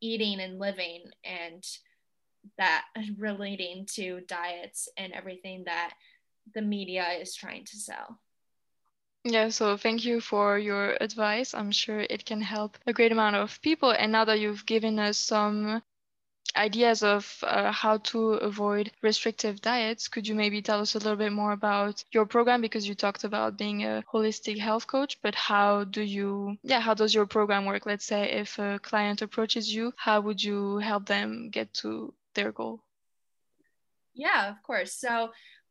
eating 0.00 0.40
and 0.40 0.58
living 0.58 1.04
and 1.24 1.64
that 2.58 2.84
relating 3.18 3.86
to 3.94 4.20
diets 4.26 4.88
and 4.96 5.12
everything 5.12 5.64
that 5.64 5.94
the 6.54 6.62
media 6.62 7.06
is 7.20 7.34
trying 7.34 7.64
to 7.64 7.76
sell. 7.76 8.18
Yeah, 9.24 9.50
so 9.50 9.76
thank 9.76 10.04
you 10.04 10.20
for 10.20 10.58
your 10.58 10.96
advice. 11.00 11.54
I'm 11.54 11.70
sure 11.70 12.00
it 12.00 12.24
can 12.24 12.40
help 12.40 12.76
a 12.86 12.92
great 12.92 13.12
amount 13.12 13.36
of 13.36 13.60
people. 13.62 13.92
And 13.92 14.10
now 14.10 14.24
that 14.24 14.40
you've 14.40 14.66
given 14.66 14.98
us 14.98 15.16
some 15.16 15.80
ideas 16.56 17.04
of 17.04 17.38
uh, 17.44 17.70
how 17.70 17.98
to 17.98 18.32
avoid 18.34 18.90
restrictive 19.00 19.60
diets, 19.60 20.08
could 20.08 20.26
you 20.26 20.34
maybe 20.34 20.60
tell 20.60 20.80
us 20.80 20.96
a 20.96 20.98
little 20.98 21.16
bit 21.16 21.32
more 21.32 21.52
about 21.52 22.04
your 22.10 22.26
program? 22.26 22.60
Because 22.60 22.88
you 22.88 22.96
talked 22.96 23.22
about 23.22 23.56
being 23.56 23.84
a 23.84 24.02
holistic 24.12 24.58
health 24.58 24.88
coach, 24.88 25.16
but 25.22 25.36
how 25.36 25.84
do 25.84 26.02
you, 26.02 26.56
yeah, 26.64 26.80
how 26.80 26.92
does 26.92 27.14
your 27.14 27.26
program 27.26 27.64
work? 27.64 27.86
Let's 27.86 28.04
say 28.04 28.28
if 28.32 28.58
a 28.58 28.80
client 28.82 29.22
approaches 29.22 29.72
you, 29.72 29.92
how 29.96 30.20
would 30.20 30.42
you 30.42 30.78
help 30.78 31.06
them 31.06 31.48
get 31.50 31.72
to 31.74 32.12
their 32.34 32.52
goal? 32.52 32.82
Yeah, 34.14 34.50
of 34.50 34.62
course. 34.62 34.94
So 34.94 35.30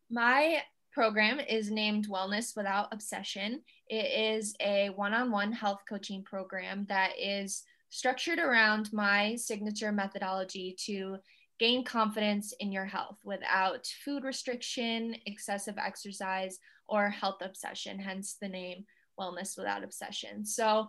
my 0.10 0.62
program 0.92 1.40
is 1.40 1.72
named 1.72 2.10
Wellness 2.10 2.56
Without 2.56 2.90
Obsession. 2.92 3.62
It 3.88 4.38
is 4.38 4.56
a 4.60 4.90
one 4.90 5.14
on 5.14 5.32
one 5.32 5.52
health 5.52 5.82
coaching 5.88 6.24
program 6.24 6.86
that 6.90 7.12
is 7.20 7.64
structured 7.90 8.40
around 8.40 8.92
my 8.94 9.36
signature 9.36 9.92
methodology 9.92 10.76
to 10.86 11.18
gain 11.60 11.84
confidence 11.84 12.54
in 12.60 12.72
your 12.72 12.86
health 12.86 13.20
without 13.24 13.86
food 14.04 14.24
restriction, 14.24 15.16
excessive 15.26 15.78
exercise, 15.78 16.58
or 16.88 17.10
health 17.10 17.42
obsession, 17.42 18.00
hence 18.00 18.38
the 18.42 18.48
name 18.48 18.86
Wellness 19.20 19.58
Without 19.58 19.84
Obsession. 19.84 20.46
So 20.46 20.88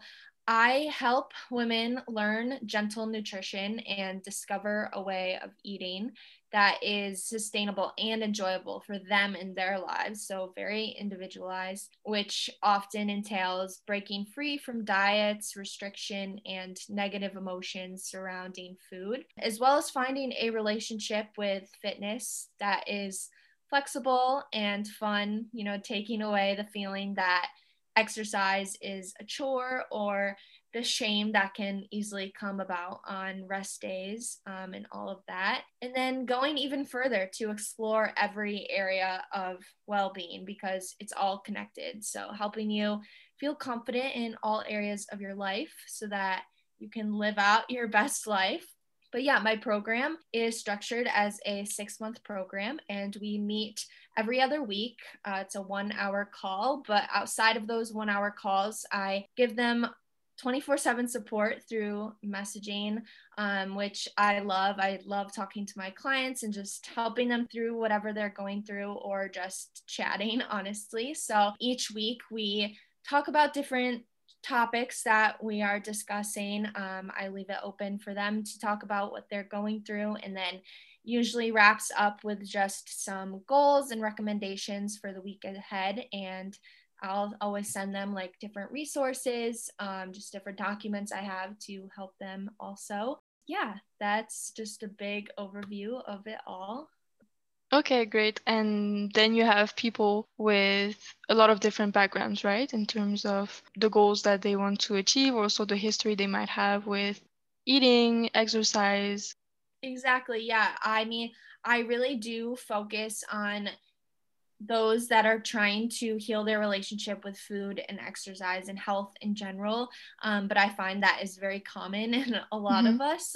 I 0.49 0.91
help 0.93 1.33
women 1.51 2.03
learn 2.09 2.59
gentle 2.67 3.07
nutrition 3.07 3.79
and 3.81 4.23
discover 4.23 4.91
a 4.93 5.01
way 5.01 5.39
of 5.43 5.51
eating 5.63 6.13
that 6.51 6.83
is 6.83 7.25
sustainable 7.25 7.93
and 7.97 8.23
enjoyable 8.23 8.81
for 8.81 8.99
them 8.99 9.35
in 9.37 9.55
their 9.55 9.79
lives. 9.79 10.27
So, 10.27 10.53
very 10.55 10.89
individualized, 10.99 11.97
which 12.05 12.51
often 12.63 13.09
entails 13.09 13.83
breaking 13.87 14.27
free 14.35 14.59
from 14.59 14.85
diets, 14.85 15.57
restriction, 15.57 16.41
and 16.45 16.77
negative 16.89 17.37
emotions 17.37 18.05
surrounding 18.05 18.77
food, 18.91 19.25
as 19.39 19.61
well 19.61 19.79
as 19.79 19.91
finding 19.91 20.33
a 20.33 20.51
relationship 20.51 21.29
with 21.39 21.71
fitness 21.81 22.49
that 22.59 22.85
is 22.89 23.31
flexible 23.71 24.43
and 24.53 24.87
fun, 24.87 25.47
you 25.53 25.65
know, 25.65 25.79
taking 25.83 26.21
away 26.21 26.55
the 26.57 26.65
feeling 26.65 27.15
that 27.15 27.49
exercise 27.97 28.77
is 28.81 29.13
a 29.21 29.25
chore 29.25 29.85
or 29.91 30.37
the 30.73 30.83
shame 30.83 31.33
that 31.33 31.55
can 31.55 31.85
easily 31.91 32.33
come 32.39 32.61
about 32.61 33.01
on 33.07 33.47
rest 33.47 33.81
days 33.83 34.39
um, 34.47 34.73
and 34.73 34.87
all 34.91 35.11
of 35.11 35.19
that. 35.29 35.63
And 35.83 35.95
then 35.95 36.25
going 36.25 36.57
even 36.57 36.87
further 36.87 37.29
to 37.35 37.51
explore 37.51 38.13
every 38.17 38.67
area 38.71 39.23
of 39.35 39.57
well 39.87 40.13
being 40.15 40.45
because 40.47 40.95
it's 40.99 41.13
all 41.13 41.39
connected. 41.39 42.05
So, 42.05 42.33
helping 42.33 42.71
you 42.71 43.01
feel 43.39 43.55
confident 43.55 44.15
in 44.15 44.37
all 44.43 44.65
areas 44.67 45.07
of 45.13 45.21
your 45.21 45.35
life 45.35 45.75
so 45.89 46.07
that 46.07 46.45
you 46.79 46.89
can 46.89 47.19
live 47.19 47.39
out 47.39 47.71
your 47.71 47.89
best 47.89 48.27
life. 48.27 48.67
But 49.13 49.23
yeah, 49.23 49.39
my 49.39 49.57
program 49.57 50.17
is 50.33 50.59
structured 50.59 51.07
as 51.15 51.39
a 51.45 51.67
six 51.67 52.01
month 52.01 52.25
program, 52.25 52.81
and 52.89 53.15
we 53.21 53.39
meet 53.39 53.85
every 54.17 54.41
other 54.41 54.63
week. 54.63 54.97
Uh, 55.25 55.41
it's 55.43 55.55
a 55.55 55.63
one 55.63 55.93
hour 55.93 56.29
call, 56.33 56.83
but 56.89 57.05
outside 57.13 57.59
of 57.59 57.67
those 57.67 57.93
one 57.93 58.09
hour 58.09 58.31
calls, 58.31 58.87
I 58.91 59.27
give 59.37 59.55
them 59.55 59.87
24 60.39 60.79
7 60.79 61.09
support 61.09 61.63
through 61.69 62.13
messaging, 62.25 63.03
um, 63.39 63.75
which 63.75 64.09
I 64.17 64.41
love. 64.41 64.77
I 64.79 64.99
love 65.05 65.33
talking 65.33 65.67
to 65.67 65.75
my 65.77 65.91
clients 65.91 66.43
and 66.43 66.53
just 66.53 66.89
helping 66.95 67.29
them 67.29 67.47
through 67.53 67.79
whatever 67.79 68.13
they're 68.13 68.31
going 68.31 68.63
through 68.63 68.93
or 68.93 69.29
just 69.29 69.87
chatting, 69.87 70.43
honestly. 70.51 71.15
So 71.15 71.53
each 71.61 71.91
week 71.91 72.23
we 72.31 72.79
talk 73.09 73.29
about 73.29 73.53
different 73.53 74.05
topics 74.43 75.03
that 75.05 75.43
we 75.43 75.63
are 75.63 75.81
discussing. 75.81 76.67
Um, 76.75 77.13
I 77.19 77.29
leave 77.29 77.51
it 77.51 77.59
open 77.63 77.99
for 77.99 78.15
them 78.15 78.43
to 78.45 78.59
talk 78.59 78.83
about 78.83 79.13
what 79.13 79.27
they're 79.31 79.45
going 79.45 79.83
through 79.83 80.17
and 80.17 80.37
then 80.37 80.61
usually 81.05 81.51
wraps 81.51 81.91
up 81.97 82.23
with 82.23 82.47
just 82.47 83.05
some 83.05 83.43
goals 83.47 83.91
and 83.91 84.01
recommendations 84.01 84.99
for 84.99 85.13
the 85.13 85.21
week 85.21 85.45
ahead. 85.45 86.05
And 86.13 86.57
I'll 87.03 87.35
always 87.41 87.73
send 87.73 87.95
them 87.95 88.15
like 88.15 88.39
different 88.39 88.71
resources, 88.71 89.71
um, 89.81 90.13
just 90.13 90.33
different 90.33 90.59
documents 90.59 91.13
I 91.13 91.23
have 91.23 91.59
to 91.61 91.89
help 91.95 92.17
them 92.19 92.51
also. 92.61 93.21
Yeah, 93.49 93.75
that's 93.99 94.53
just 94.57 94.85
a 94.85 94.89
big 94.89 95.29
overview 95.39 96.01
of 96.07 96.27
it 96.27 96.39
all. 96.47 96.89
Okay, 97.73 98.05
great. 98.05 98.39
And 98.47 99.11
then 99.15 99.35
you 99.35 99.45
have 99.45 99.75
people 99.77 100.29
with 100.37 100.99
a 101.31 101.35
lot 101.35 101.49
of 101.49 101.61
different 101.61 101.95
backgrounds, 101.95 102.45
right? 102.45 102.73
In 102.73 102.85
terms 102.85 103.25
of 103.25 103.63
the 103.77 103.89
goals 103.89 104.23
that 104.23 104.43
they 104.43 104.57
want 104.57 104.81
to 104.81 104.97
achieve, 104.97 105.35
also 105.35 105.65
the 105.65 105.77
history 105.77 106.15
they 106.15 106.27
might 106.27 106.51
have 106.51 106.87
with 106.87 107.19
eating, 107.65 108.29
exercise. 108.35 109.35
Exactly. 109.83 110.45
Yeah. 110.45 110.69
I 110.83 111.07
mean, 111.07 111.33
I 111.65 111.81
really 111.81 112.17
do 112.17 112.57
focus 112.57 113.25
on 113.33 113.71
those 114.61 115.09
that 115.09 115.25
are 115.25 115.41
trying 115.41 115.89
to 115.89 116.17
heal 116.19 116.45
their 116.45 116.61
relationship 116.61 117.25
with 117.25 117.39
food 117.39 117.83
and 117.89 117.99
exercise 117.99 118.69
and 118.69 118.79
health 118.79 119.15
in 119.23 119.35
general. 119.35 119.89
Um, 120.23 120.47
but 120.47 120.59
I 120.59 120.69
find 120.69 121.03
that 121.03 121.21
is 121.23 121.39
very 121.39 121.61
common 121.61 122.13
in 122.15 122.37
a 122.53 122.59
lot 122.59 122.85
mm-hmm. 122.85 122.95
of 122.95 123.01
us. 123.01 123.35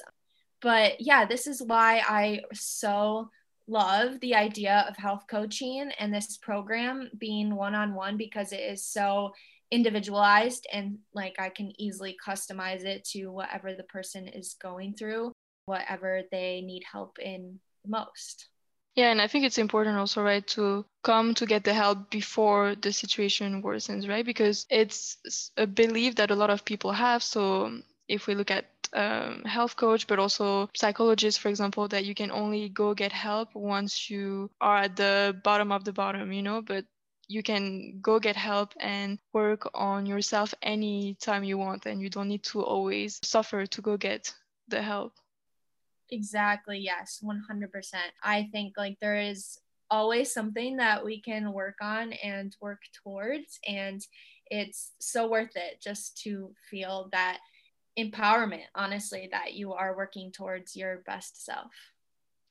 But 0.61 1.01
yeah, 1.01 1.25
this 1.25 1.47
is 1.47 1.63
why 1.63 2.03
I 2.07 2.43
so 2.53 3.31
love 3.69 4.21
the 4.21 4.35
idea 4.35 4.87
of 4.89 4.97
health 4.97 5.25
coaching 5.29 5.91
and 5.99 6.15
this 6.15 6.37
program 6.37 7.11
being 7.19 7.55
one 7.55 7.75
on 7.75 7.95
one 7.95 8.17
because 8.17 8.53
it 8.53 8.61
is 8.61 8.85
so 8.87 9.33
individualized 9.71 10.67
and 10.73 10.99
like 11.13 11.37
I 11.39 11.49
can 11.49 11.73
easily 11.81 12.17
customize 12.25 12.85
it 12.85 13.05
to 13.13 13.27
whatever 13.27 13.75
the 13.75 13.83
person 13.85 14.29
is 14.29 14.55
going 14.63 14.95
through, 14.95 15.33
whatever 15.67 16.23
they 16.31 16.63
need 16.65 16.83
help 16.91 17.19
in 17.19 17.59
most. 17.87 18.49
Yeah, 18.95 19.11
and 19.11 19.21
I 19.21 19.27
think 19.27 19.45
it's 19.45 19.59
important 19.59 19.99
also, 19.99 20.23
right, 20.23 20.47
to 20.49 20.87
come 21.03 21.35
to 21.35 21.45
get 21.45 21.65
the 21.65 21.75
help 21.75 22.11
before 22.11 22.77
the 22.77 22.93
situation 22.93 23.63
worsens, 23.63 24.09
right? 24.09 24.25
Because 24.25 24.67
it's 24.71 25.51
a 25.59 25.67
belief 25.67 26.15
that 26.15 26.31
a 26.31 26.35
lot 26.35 26.49
of 26.49 26.65
people 26.65 26.93
have. 26.93 27.23
So 27.23 27.79
if 28.09 28.27
we 28.27 28.35
look 28.35 28.51
at 28.51 28.71
um, 28.93 29.43
health 29.45 29.77
coach, 29.77 30.07
but 30.07 30.19
also 30.19 30.69
psychologist, 30.75 31.41
for 31.41 31.49
example, 31.49 31.89
that 31.89 32.05
you 32.05 32.15
can 32.15 32.31
only 32.31 32.69
go 32.69 32.95
get 32.95 33.13
help 33.13 33.55
once 33.55 34.11
you 34.11 34.51
are 34.61 34.79
at 34.79 34.97
the 34.97 35.39
bottom 35.45 35.73
of 35.73 35.85
the 35.85 35.93
bottom, 35.93 36.33
you 36.33 36.43
know, 36.43 36.63
but 36.63 36.85
you 37.29 37.43
can 37.43 37.99
go 38.01 38.19
get 38.21 38.37
help 38.37 38.73
and 38.79 39.19
work 39.33 39.69
on 39.75 40.07
yourself 40.07 40.55
anytime 40.63 41.45
you 41.45 41.59
want, 41.59 41.87
and 41.87 42.01
you 42.01 42.09
don't 42.09 42.29
need 42.29 42.45
to 42.45 42.63
always 42.63 43.19
suffer 43.23 43.67
to 43.67 43.83
go 43.83 43.97
get 43.97 44.33
the 44.69 44.81
help. 44.81 45.13
Exactly. 46.11 46.79
Yes. 46.79 47.19
100%. 47.21 48.03
I 48.23 48.49
think 48.53 48.75
like 48.77 48.99
there 49.01 49.17
is 49.17 49.59
always 49.91 50.33
something 50.33 50.77
that 50.77 51.05
we 51.05 51.21
can 51.21 51.53
work 51.53 51.77
on 51.81 52.13
and 52.13 52.55
work 52.61 52.83
towards. 53.03 53.59
And 53.67 54.01
it's 54.51 54.93
so 55.01 55.29
worth 55.29 55.57
it 55.57 55.81
just 55.81 56.17
to 56.23 56.53
feel 56.71 57.09
that 57.13 57.39
empowerment, 57.99 58.65
honestly, 58.75 59.29
that 59.33 59.55
you 59.55 59.73
are 59.73 59.97
working 59.97 60.33
towards 60.33 60.77
your 60.77 60.99
best 61.07 61.45
self. 61.45 61.73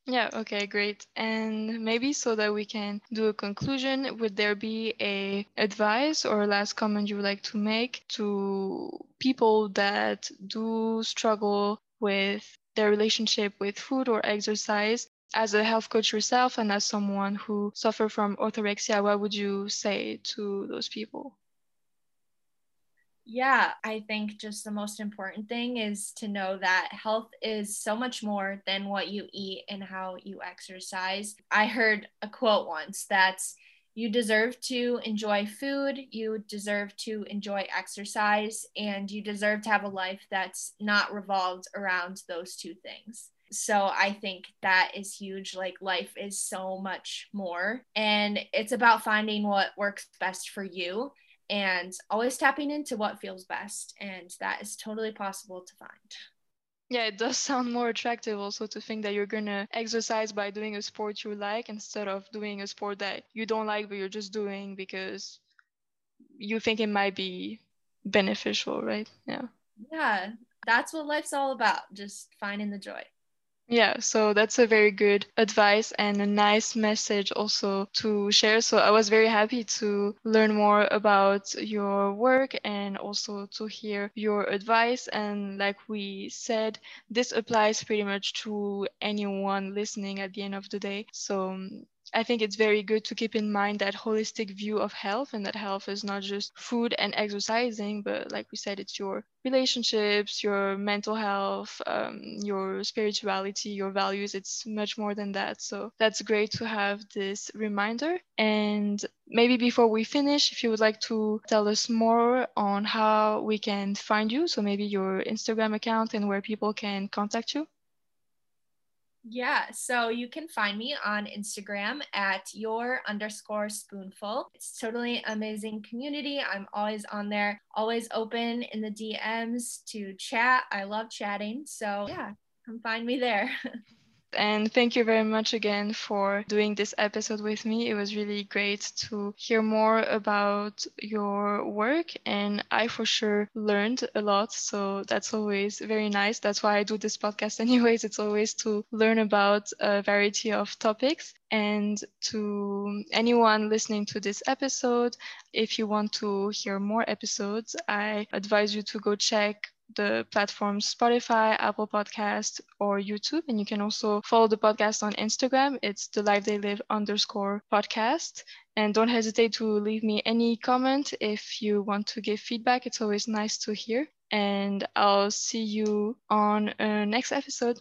Yeah, 0.07 0.29
okay, 0.33 0.67
great. 0.67 1.07
And 1.15 1.83
maybe 1.83 2.13
so 2.13 2.35
that 2.35 2.53
we 2.53 2.65
can 2.65 3.01
do 3.11 3.27
a 3.27 3.33
conclusion, 3.33 4.17
would 4.19 4.35
there 4.35 4.53
be 4.53 4.93
a 5.01 5.47
advice 5.57 6.25
or 6.25 6.45
last 6.45 6.73
comment 6.73 7.09
you 7.09 7.15
would 7.15 7.25
like 7.25 7.41
to 7.43 7.57
make 7.57 8.03
to 8.09 8.89
people 9.19 9.69
that 9.69 10.29
do 10.45 11.01
struggle 11.03 11.79
with 11.99 12.57
their 12.75 12.89
relationship 12.89 13.53
with 13.59 13.79
food 13.79 14.07
or 14.07 14.25
exercise. 14.25 15.07
As 15.33 15.53
a 15.53 15.63
health 15.63 15.89
coach 15.89 16.13
yourself 16.13 16.57
and 16.59 16.71
as 16.71 16.85
someone 16.85 17.35
who 17.35 17.71
suffer 17.73 18.07
from 18.09 18.37
orthorexia, 18.37 19.01
what 19.01 19.19
would 19.19 19.33
you 19.33 19.69
say 19.69 20.19
to 20.35 20.67
those 20.67 20.87
people? 20.87 21.37
Yeah, 23.27 23.71
I 23.83 24.03
think 24.07 24.37
just 24.39 24.63
the 24.63 24.71
most 24.71 24.99
important 24.99 25.49
thing 25.49 25.77
is 25.77 26.11
to 26.17 26.27
know 26.27 26.57
that 26.59 26.89
health 26.91 27.29
is 27.41 27.77
so 27.79 27.95
much 27.95 28.21
more 28.21 28.61
than 28.67 28.85
what 28.85 29.07
you 29.07 29.27
eat 29.33 29.63
and 29.67 29.83
how 29.83 30.17
you 30.23 30.41
exercise. 30.43 31.35
I 31.49 31.65
heard 31.65 32.07
a 32.21 32.29
quote 32.29 32.67
once 32.67 33.05
that's 33.09 33.55
you 33.95 34.09
deserve 34.09 34.59
to 34.61 34.99
enjoy 35.05 35.47
food, 35.47 35.97
you 36.11 36.43
deserve 36.47 36.95
to 36.97 37.25
enjoy 37.27 37.65
exercise, 37.75 38.65
and 38.77 39.09
you 39.09 39.23
deserve 39.23 39.61
to 39.63 39.69
have 39.69 39.83
a 39.83 39.87
life 39.89 40.21
that's 40.29 40.73
not 40.79 41.13
revolved 41.13 41.65
around 41.75 42.21
those 42.27 42.55
two 42.55 42.75
things. 42.75 43.29
So 43.51 43.89
I 43.91 44.17
think 44.21 44.45
that 44.61 44.91
is 44.95 45.15
huge. 45.15 45.55
Like 45.55 45.75
life 45.81 46.13
is 46.17 46.41
so 46.41 46.79
much 46.79 47.29
more. 47.33 47.85
And 47.95 48.39
it's 48.53 48.73
about 48.73 49.03
finding 49.03 49.43
what 49.47 49.69
works 49.77 50.07
best 50.19 50.49
for 50.49 50.63
you 50.63 51.11
and 51.49 51.93
always 52.09 52.37
tapping 52.37 52.71
into 52.71 52.97
what 52.97 53.19
feels 53.19 53.45
best. 53.45 53.93
And 53.99 54.33
that 54.39 54.61
is 54.61 54.75
totally 54.75 55.11
possible 55.11 55.61
to 55.61 55.75
find. 55.75 56.15
Yeah, 56.89 57.05
it 57.05 57.17
does 57.17 57.37
sound 57.49 57.71
more 57.71 57.89
attractive 57.89 58.39
also 58.39 58.67
to 58.67 58.81
think 58.81 59.03
that 59.03 59.13
you're 59.13 59.25
gonna 59.25 59.67
exercise 59.71 60.31
by 60.31 60.51
doing 60.51 60.75
a 60.75 60.81
sport 60.81 61.23
you 61.23 61.35
like 61.35 61.69
instead 61.69 62.07
of 62.07 62.29
doing 62.31 62.61
a 62.61 62.67
sport 62.67 62.99
that 62.99 63.23
you 63.33 63.45
don't 63.45 63.65
like 63.65 63.89
but 63.89 63.97
you're 63.97 64.09
just 64.09 64.33
doing 64.33 64.75
because 64.75 65.39
you 66.37 66.59
think 66.59 66.79
it 66.79 66.87
might 66.87 67.15
be 67.15 67.61
beneficial, 68.05 68.81
right? 68.81 69.09
Yeah. 69.25 69.43
Yeah, 69.91 70.31
that's 70.65 70.93
what 70.93 71.05
life's 71.05 71.33
all 71.33 71.51
about, 71.51 71.81
just 71.93 72.29
finding 72.39 72.69
the 72.69 72.79
joy. 72.79 73.01
Yeah, 73.67 73.99
so 73.99 74.33
that's 74.33 74.57
a 74.57 74.65
very 74.65 74.89
good 74.91 75.27
advice 75.37 75.91
and 75.99 76.19
a 76.21 76.25
nice 76.25 76.75
message 76.75 77.31
also 77.31 77.85
to 77.93 78.31
share. 78.31 78.59
So 78.61 78.77
I 78.79 78.89
was 78.91 79.09
very 79.09 79.27
happy 79.27 79.63
to 79.63 80.15
learn 80.23 80.55
more 80.55 80.87
about 80.91 81.53
your 81.53 82.11
work 82.13 82.55
and 82.63 82.97
also 82.97 83.45
to 83.57 83.65
hear 83.67 84.11
your 84.15 84.45
advice. 84.45 85.07
And 85.09 85.57
like 85.59 85.77
we 85.87 86.29
said, 86.29 86.79
this 87.09 87.31
applies 87.31 87.83
pretty 87.83 88.03
much 88.03 88.33
to 88.43 88.87
anyone 89.01 89.73
listening 89.75 90.19
at 90.21 90.33
the 90.33 90.41
end 90.43 90.55
of 90.55 90.67
the 90.69 90.79
day. 90.79 91.05
So 91.11 91.57
I 92.13 92.23
think 92.23 92.41
it's 92.41 92.55
very 92.55 92.83
good 92.83 93.03
to 93.05 93.15
keep 93.15 93.35
in 93.35 93.51
mind 93.51 93.79
that 93.79 93.95
holistic 93.95 94.51
view 94.51 94.77
of 94.79 94.93
health 94.93 95.33
and 95.33 95.45
that 95.45 95.55
health 95.55 95.87
is 95.89 96.03
not 96.03 96.21
just 96.23 96.51
food 96.57 96.93
and 96.97 97.13
exercising, 97.15 98.01
but 98.01 98.31
like 98.31 98.47
we 98.51 98.57
said, 98.57 98.79
it's 98.79 98.99
your 98.99 99.25
relationships, 99.43 100.43
your 100.43 100.77
mental 100.77 101.15
health, 101.15 101.81
um, 101.87 102.21
your 102.23 102.83
spirituality, 102.83 103.69
your 103.69 103.91
values. 103.91 104.35
It's 104.35 104.65
much 104.65 104.97
more 104.97 105.15
than 105.15 105.31
that. 105.33 105.61
So 105.61 105.91
that's 105.99 106.21
great 106.21 106.51
to 106.51 106.67
have 106.67 107.01
this 107.13 107.51
reminder. 107.53 108.17
And 108.37 109.03
maybe 109.27 109.57
before 109.57 109.87
we 109.87 110.03
finish, 110.03 110.51
if 110.51 110.63
you 110.63 110.69
would 110.69 110.79
like 110.79 110.99
to 111.01 111.41
tell 111.47 111.67
us 111.67 111.89
more 111.89 112.47
on 112.55 112.85
how 112.85 113.41
we 113.41 113.57
can 113.57 113.95
find 113.95 114.31
you, 114.31 114.47
so 114.47 114.61
maybe 114.61 114.85
your 114.85 115.23
Instagram 115.23 115.75
account 115.75 116.13
and 116.13 116.27
where 116.27 116.41
people 116.41 116.73
can 116.73 117.07
contact 117.07 117.53
you. 117.55 117.67
Yeah, 119.27 119.65
so 119.71 120.09
you 120.09 120.29
can 120.29 120.47
find 120.47 120.77
me 120.77 120.95
on 121.03 121.25
Instagram 121.25 122.01
at 122.13 122.47
your 122.53 123.01
underscore 123.07 123.69
spoonful. 123.69 124.51
It's 124.53 124.77
totally 124.77 125.23
amazing 125.25 125.83
community. 125.89 126.39
I'm 126.39 126.67
always 126.73 127.05
on 127.05 127.29
there, 127.29 127.59
always 127.73 128.07
open 128.13 128.61
in 128.61 128.81
the 128.81 128.91
DMs 128.91 129.83
to 129.85 130.13
chat. 130.13 130.63
I 130.71 130.83
love 130.83 131.09
chatting. 131.09 131.63
So 131.65 132.05
yeah, 132.07 132.33
come 132.67 132.79
find 132.81 133.03
me 133.05 133.19
there. 133.19 133.49
And 134.35 134.71
thank 134.71 134.95
you 134.95 135.03
very 135.03 135.23
much 135.23 135.53
again 135.53 135.93
for 135.93 136.43
doing 136.47 136.75
this 136.75 136.93
episode 136.97 137.41
with 137.41 137.65
me. 137.65 137.89
It 137.89 137.95
was 137.95 138.15
really 138.15 138.43
great 138.43 138.81
to 139.09 139.33
hear 139.37 139.61
more 139.61 140.01
about 140.01 140.85
your 141.01 141.65
work, 141.67 142.11
and 142.25 142.63
I 142.69 142.87
for 142.87 143.05
sure 143.05 143.49
learned 143.55 144.07
a 144.13 144.21
lot. 144.21 144.53
So 144.53 145.03
that's 145.03 145.33
always 145.33 145.79
very 145.79 146.09
nice. 146.09 146.39
That's 146.39 146.61
why 146.61 146.77
I 146.77 146.83
do 146.83 146.97
this 146.97 147.17
podcast, 147.17 147.59
anyways. 147.61 148.03
It's 148.03 148.19
always 148.19 148.53
to 148.55 148.85
learn 148.91 149.19
about 149.19 149.71
a 149.79 150.01
variety 150.01 150.51
of 150.51 150.77
topics. 150.79 151.33
And 151.51 151.97
to 152.31 153.03
anyone 153.11 153.69
listening 153.69 154.05
to 154.07 154.19
this 154.19 154.43
episode, 154.47 155.15
if 155.53 155.79
you 155.79 155.87
want 155.87 156.11
to 156.13 156.49
hear 156.49 156.79
more 156.79 157.03
episodes, 157.09 157.75
I 157.87 158.27
advise 158.33 158.75
you 158.75 158.81
to 158.83 158.99
go 158.99 159.15
check 159.15 159.71
the 159.95 160.25
platforms 160.31 160.93
Spotify, 160.93 161.55
Apple 161.59 161.87
Podcast, 161.87 162.61
or 162.79 162.99
YouTube. 162.99 163.43
And 163.47 163.59
you 163.59 163.65
can 163.65 163.81
also 163.81 164.21
follow 164.21 164.47
the 164.47 164.57
podcast 164.57 165.03
on 165.03 165.13
Instagram. 165.13 165.79
It's 165.81 166.07
the 166.07 166.23
Life 166.23 166.45
They 166.45 166.57
Live 166.57 166.81
underscore 166.89 167.63
podcast. 167.71 168.43
And 168.75 168.93
don't 168.93 169.07
hesitate 169.09 169.53
to 169.53 169.65
leave 169.65 170.03
me 170.03 170.21
any 170.25 170.57
comment 170.57 171.13
if 171.21 171.61
you 171.61 171.81
want 171.81 172.07
to 172.07 172.21
give 172.21 172.39
feedback. 172.39 172.85
It's 172.85 173.01
always 173.01 173.27
nice 173.27 173.57
to 173.59 173.73
hear. 173.73 174.07
And 174.31 174.85
I'll 174.95 175.31
see 175.31 175.63
you 175.63 176.17
on 176.29 176.73
a 176.79 177.05
next 177.05 177.31
episode. 177.31 177.79